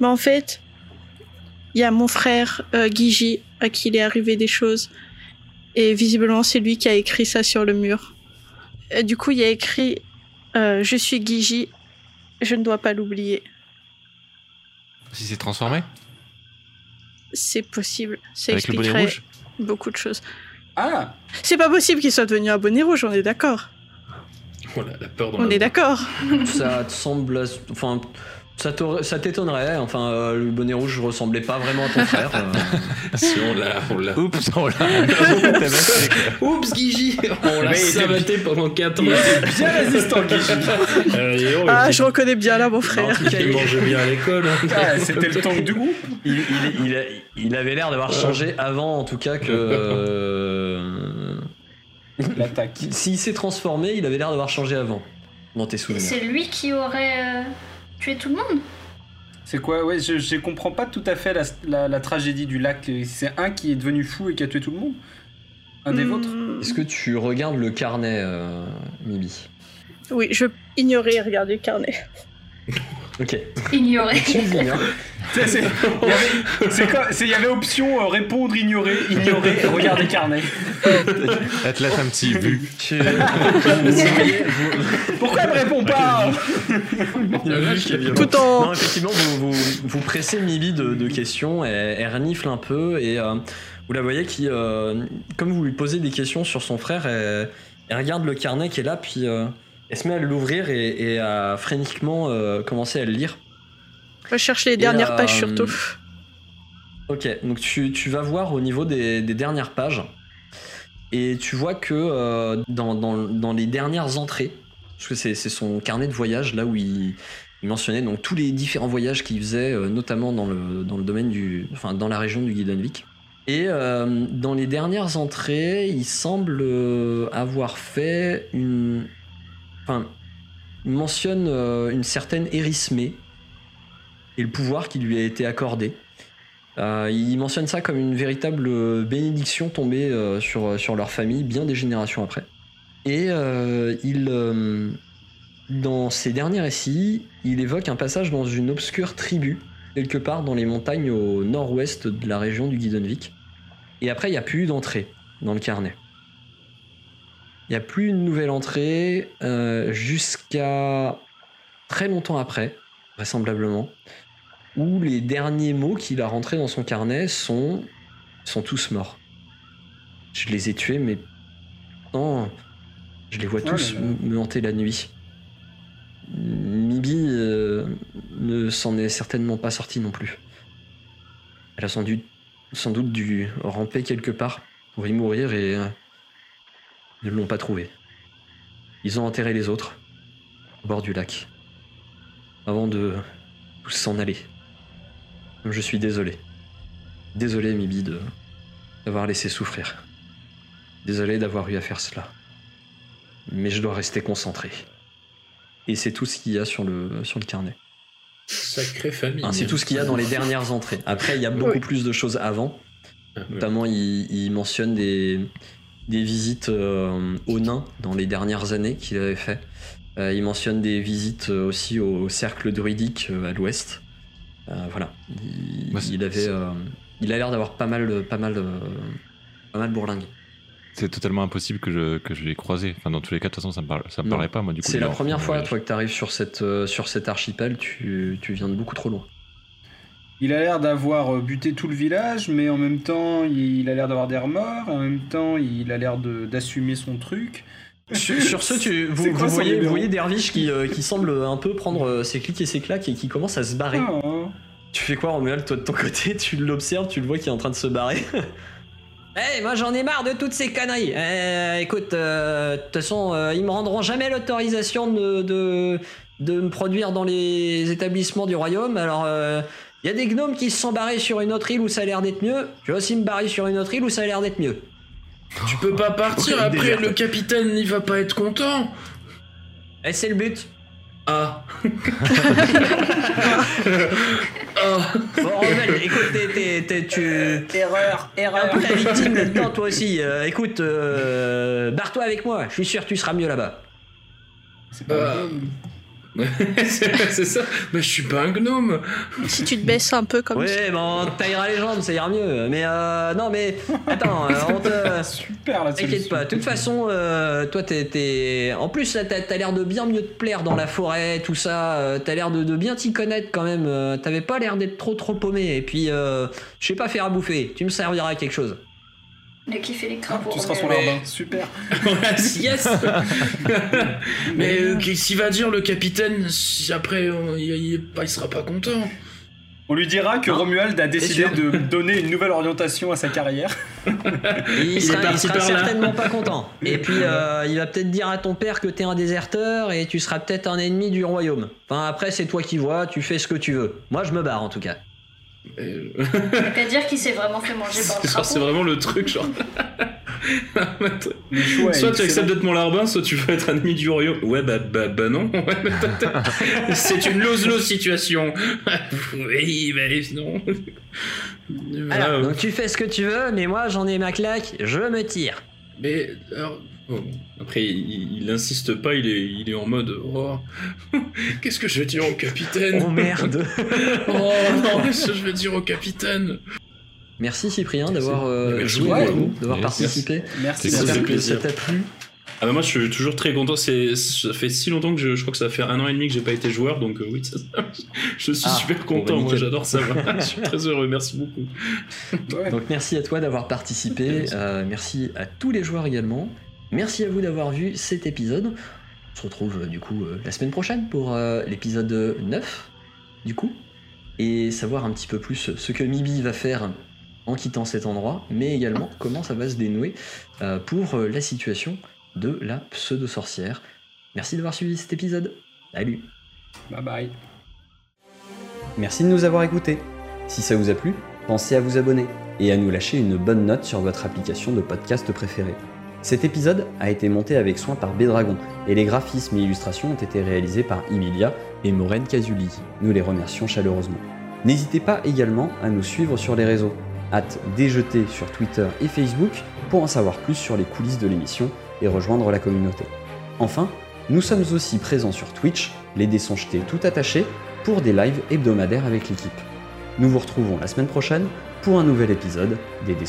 [0.00, 0.60] mais en fait,
[1.74, 4.90] il y a mon frère euh, Guigi à qui il est arrivé des choses.
[5.74, 8.14] Et visiblement, c'est lui qui a écrit ça sur le mur.
[8.90, 9.98] Et du coup, il y a écrit
[10.56, 11.68] euh, Je suis Guigi,
[12.40, 13.42] je ne dois pas l'oublier.
[15.12, 15.82] Si c'est transformé?
[17.32, 18.18] C'est possible.
[18.32, 19.22] Ça Avec le bonnet expliquerait rouge?
[19.58, 20.22] beaucoup de choses.
[20.76, 23.68] Ah C'est pas possible qu'il soit devenu un bonnet rouge, on est d'accord.
[24.76, 26.00] Voilà, la peur dans On la est d'accord.
[26.46, 27.44] Ça te semble.
[27.70, 28.00] Enfin.
[28.58, 28.72] Ça
[29.18, 32.30] t'étonnerait, enfin euh, le bonnet rouge ressemblait pas vraiment à ton frère.
[32.34, 32.58] euh.
[33.14, 34.18] Si on l'a, on l'a.
[34.18, 34.86] Oups, là
[36.40, 39.04] Oups, Guigi On l'a savaté pendant 4 ans.
[39.04, 40.52] Bien résistant, Guigi
[41.14, 43.14] Euh, oh, Ah, je reconnais bien là mon En frère.
[43.18, 44.44] tout cas, il mange bien à l'école.
[44.46, 44.68] hein.
[44.74, 46.96] Ah, C'était le tank du groupe il- il- il
[47.38, 50.80] il avait l'air d'avoir changé avant, en tout cas que.
[52.36, 52.78] L'attaque.
[52.90, 55.02] S'il s'est transformé, il avait l'air d'avoir changé avant,
[55.54, 56.02] dans tes souvenirs.
[56.06, 57.42] c'est lui qui aurait euh,
[57.98, 58.60] tué tout le monde?
[59.44, 59.84] C'est quoi?
[59.84, 62.90] Ouais, je, je comprends pas tout à fait la, la- la tragédie du lac.
[63.04, 64.92] C'est un qui est devenu fou et qui a tué tout le monde?
[65.84, 66.28] Un des Hmm, vôtres?
[66.60, 68.64] Est-ce que tu regardes le carnet, euh,
[69.04, 69.48] Mibi?
[70.10, 70.46] Oui, je
[70.76, 71.94] ignorais et regarder le carnet.
[73.18, 73.34] Ok.
[74.26, 74.78] Tu l'ignores.
[75.32, 75.64] C'est- Il
[76.08, 80.42] y avait- c'est quoi C'est- il y avait option euh, répondre, ignorer, ignorer, regarder carnet.
[80.84, 82.60] Elle te laisse un petit vu.
[85.18, 86.30] Pourquoi elle me répond pas.
[88.14, 88.66] Tout en.
[88.66, 93.00] Non, effectivement, vous, vous, vous pressez Mibi de, de questions, elle, elle renifle un peu
[93.00, 93.34] et euh,
[93.86, 95.04] vous la voyez qui, euh,
[95.36, 97.48] comme vous lui posez des questions sur son frère, elle,
[97.88, 99.46] elle regarde le carnet qui est là, puis euh,
[99.88, 103.38] elle se met à l'ouvrir et, et à frénétiquement euh, commencer à le lire.
[104.30, 105.70] Je cherche les dernières euh, pages surtout.
[107.08, 110.02] Ok, donc tu, tu vas voir au niveau des, des dernières pages
[111.12, 114.50] et tu vois que euh, dans, dans- dans les dernières entrées,
[114.96, 117.14] parce que c'est c'est son carnet de voyage là où il,
[117.62, 121.04] il mentionnait donc tous les différents voyages qu'il faisait, euh, notamment dans le, dans le
[121.04, 123.04] domaine du, enfin dans la région du Guidenvik.
[123.46, 129.06] Et euh, dans les dernières entrées, il semble euh, avoir fait une,
[129.86, 130.06] enfin,
[130.84, 133.14] mentionne euh, une certaine Érismée
[134.38, 135.94] et le pouvoir qui lui a été accordé.
[136.78, 140.10] Euh, il mentionne ça comme une véritable euh, bénédiction tombée
[140.40, 142.44] sur, leur famille bien des générations après.
[143.04, 143.28] Et
[144.02, 144.24] il,
[145.70, 149.60] dans ses derniers récits, il évoque un passage dans une obscure tribu,
[149.94, 153.32] quelque part dans les montagnes au nord-ouest de la région du Guidonvik.
[154.00, 155.06] Et après, il n'y a plus d'entrée
[155.40, 155.94] dans le carnet.
[157.68, 161.18] Il n'y a plus une nouvelle entrée euh, jusqu'à
[161.88, 162.76] très longtemps après,
[163.16, 163.90] vraisemblablement
[164.76, 167.82] où les derniers mots qu'il a rentrés dans son carnet sont,
[168.44, 169.18] sont tous morts.
[170.34, 171.16] Je les ai tués, mais
[172.12, 172.50] non,
[173.30, 174.06] je les vois Oh tous là là.
[174.06, 175.08] m- me hanter la nuit.
[176.28, 177.86] Mibi euh,
[178.38, 180.38] ne s'en est certainement pas sortie non plus.
[181.78, 182.24] Elle a sans doute,
[182.72, 184.60] sans doute dû ramper quelque part
[184.94, 185.86] pour y mourir et euh,
[187.22, 187.90] ils ne l'ont pas trouvé.
[189.04, 189.96] Ils ont enterré les autres
[190.84, 191.48] au bord du lac
[192.66, 193.14] avant de
[193.84, 194.36] tous s'en aller.
[195.64, 196.38] Je suis désolé.
[197.34, 198.20] Désolé, Mibi, de
[199.04, 200.02] d'avoir laissé souffrir.
[201.04, 202.28] Désolé d'avoir eu à faire cela.
[203.52, 204.70] Mais je dois rester concentré.
[205.86, 207.76] Et c'est tout ce qu'il y a sur le, sur le carnet.
[208.48, 209.44] Sacrée famille.
[209.52, 210.98] C'est tout ce qu'il y a dans les dernières entrées.
[211.06, 211.80] Après, il y a beaucoup Oui.
[211.80, 212.80] plus de choses avant.
[213.36, 213.42] Ah.
[213.50, 215.38] Notamment, il, il mentionne des,
[216.08, 219.60] des visites euh, aux nains dans les dernières années qu'il avait fait.
[220.18, 224.02] Euh, il mentionne des visites euh, aussi au cercle druidique à l'ouest.
[224.66, 225.14] Voilà.
[225.28, 226.48] Il, Moi, c'est- il avait,
[227.20, 228.54] il a l'air d'avoir pas mal, pas mal,
[229.72, 230.26] pas mal bourlingué.
[230.92, 232.94] C'est totalement impossible que je, que je l'ai croisé.
[232.96, 234.36] Enfin, dans tous les cas, de toute façon, ça me, parle, ça me Non.
[234.36, 234.90] parlait pas, moi, du coup.
[234.90, 238.38] C'est la première fois, toi, que tu arrives sur, cette, euh, sur cet archipel, tu,
[238.40, 239.26] tu viens de beaucoup trop loin.
[240.40, 243.94] Il a l'air d'avoir euh, buté tout le village, mais en même temps, il a
[243.94, 247.64] l'air d'avoir des remords, en même temps, il a l'air de- d'assumer son truc.
[248.12, 251.56] Sur, sur ce, tu, vous, quoi voyez, vous voyez Dervish qui, euh, qui semble un
[251.56, 253.98] peu prendre euh, ses clics et ses claques et qui commence à se barrer.
[254.22, 254.44] Oh.
[254.92, 256.36] Tu fais quoi, Romuald, toi de ton côté?
[256.36, 258.22] Tu l'observes, tu le vois qui est en train de se barrer
[259.36, 261.12] Eh, moi j'en ai marre de toutes ces conneries.
[261.14, 265.98] Eh, écoute, euh, de toute façon, euh, ils me rendront jamais l'autorisation de, de,
[266.40, 268.96] de me produire dans les établissements du royaume.
[268.96, 269.26] Alors,
[270.06, 272.02] il y a des gnomes qui se sont barrés sur une autre île où ça
[272.02, 272.68] a l'air d'être mieux.
[272.84, 274.80] Je vais aussi me barrer sur une autre île où ça a l'air d'être mieux.
[275.66, 278.88] Tu peux pas partir après, le capitaine il va pas être content.
[280.04, 280.68] Et c'est le but.
[281.26, 281.64] Ah.
[284.76, 284.98] ah.
[285.42, 285.60] Bon,
[286.00, 287.66] écoute, t'es- t'es- t'es- tu.
[287.74, 288.70] Erreur, un erreur.
[288.70, 290.20] peu la victime là-dedans, toi aussi.
[290.22, 292.66] Euh, écoute, euh, barre-toi avec moi.
[292.68, 293.82] Je suis sûr que tu seras mieux là-bas.
[294.92, 295.48] C'est pas Euh.
[296.86, 297.60] C'est c'est ça.
[297.92, 299.00] Mais je suis pas un gnome.
[299.46, 300.74] Si tu te baisses un peu comme ça.
[300.74, 302.68] Ouais, te taillera les jambes, ça ira mieux.
[302.68, 303.76] Mais euh, non, mais
[304.06, 305.22] attends, on te.
[305.22, 309.40] Super la T'inquiète pas, de toute façon, euh, toi t'es, t'es- En plus, là, t'as,
[309.40, 311.94] t'as l'air de bien mieux te plaire dans la forêt, tout ça.
[311.96, 313.84] euh, t'as l'air de, de bien t'y connaître quand même.
[313.86, 315.76] euh, t'avais pas l'air d'être trop trop paumé.
[315.76, 316.46] Et puis, euh,
[316.80, 317.72] je sais pas faire à bouffer.
[317.76, 318.76] Tu me serviras à quelque chose.
[319.68, 321.66] Le kiff Ah, électro tu seras son Mais- larbin, super.
[322.60, 322.88] yes.
[324.56, 328.48] Mais euh, qu'est-ce qu'il va dire le capitaine si après euh, il, il, il sera
[328.48, 329.08] pas content
[329.88, 333.28] On lui dira que Hein Romuald a décidé de donner une nouvelle orientation à sa
[333.28, 333.76] carrière.
[334.06, 335.78] Il, est sera, il parti sera par là.
[335.78, 336.68] certainement pas content.
[336.82, 340.06] Et puis, euh, il va peut-être dire à ton père que t'es un déserteur et
[340.06, 341.70] tu seras peut-être un ennemi du royaume.
[341.90, 344.00] Enfin, après, c'est toi qui vois, tu fais ce que tu veux.
[344.12, 344.96] Moi, je me barre en tout cas.
[345.78, 346.10] Euh,
[346.74, 349.46] Qu'à dire qu'il s'est vraiment fait manger par le C'est vraiment le truc genre.
[350.82, 352.10] Soit tu excellent.
[352.10, 354.42] acceptes d'être mon larbin, soit tu veux être un ennemi du royaume.
[354.44, 355.50] Ouais bah bah, bah non.
[355.52, 356.94] Ouais, peut-être.
[356.94, 358.52] C'est une lose-lose situation.
[359.34, 360.60] oui, mais non.
[362.10, 364.74] Alors, Ah, donc tu fais ce que tu veux, mais moi, j'en ai ma claque,
[364.80, 365.62] je me tire.
[366.00, 367.22] Mais alors, bon,
[367.60, 370.58] après il, il insiste pas, il est, il est en mode oh,
[371.62, 373.02] qu'est-ce que je vais dire au capitaine?
[373.06, 373.64] Oh merde
[374.28, 374.32] Oh
[374.82, 376.58] non, qu'est-ce que je vais dire au capitaine?
[377.38, 380.42] Merci Cyprien d'avoir euh, Merci joué avec nous, d'avoir participé.
[380.62, 380.90] Merci.
[380.90, 381.60] Cool, que plaisir.
[381.60, 382.02] ça t'a plu?
[382.62, 385.36] Ah bah moi je suis toujours très content, c'est ça fait si longtemps que je,
[385.36, 387.20] je crois que ça fait un an et demi que j'ai pas été joueur, donc
[387.20, 387.58] euh, oui, ça-
[388.38, 389.98] je suis Ah, super bon, content, bah, moi j'adore ça,
[390.38, 391.66] je suis très heureux, merci beaucoup.
[392.56, 392.70] Ouais.
[392.70, 394.54] Donc merci à toi d'avoir participé, Merci.
[394.56, 396.48] euh, merci à tous les joueurs également,
[396.92, 398.74] merci à vous d'avoir vu cet épisode.
[399.32, 402.90] On se retrouve euh, du coup euh, la semaine prochaine pour euh, l'épisode 9
[403.44, 403.70] du coup,
[404.38, 406.90] et savoir un petit peu plus ce que Mibi va faire
[407.46, 410.14] en quittant cet endroit, mais également comment ça va se dénouer
[410.62, 411.96] euh, pour la situation
[412.34, 413.82] de la pseudo-sorcière.
[414.34, 415.54] Merci d'avoir suivi cet épisode.
[415.94, 416.20] Salut
[416.90, 417.30] Bye bye.
[418.98, 419.98] Merci de nous avoir écoutés.
[420.48, 421.14] Si ça vous a plu,
[421.46, 422.26] pensez à vous abonner
[422.60, 425.74] et à nous lâcher une bonne note sur votre application de podcast préférée.
[426.22, 428.56] Cet épisode a été monté avec soin par Bédragon
[428.88, 431.52] et les graphismes et illustrations ont été réalisés par Emilia
[431.84, 432.68] et Maureen Casuli.
[433.00, 434.18] Nous les remercions chaleureusement.
[434.64, 436.92] N'hésitez pas également à nous suivre sur les réseaux.
[437.32, 439.52] Hâte déjeter sur Twitter et Facebook
[439.90, 441.70] pour en savoir plus sur les coulisses de l'émission
[442.02, 443.04] et rejoindre la communauté.
[443.58, 443.88] Enfin,
[444.28, 446.40] nous sommes aussi présents sur Twitch, les dés
[446.88, 447.46] tout attachés,
[447.84, 449.52] pour des lives hebdomadaires avec l'équipe.
[450.18, 451.46] Nous vous retrouvons la semaine prochaine
[451.82, 453.26] pour un nouvel épisode des dés.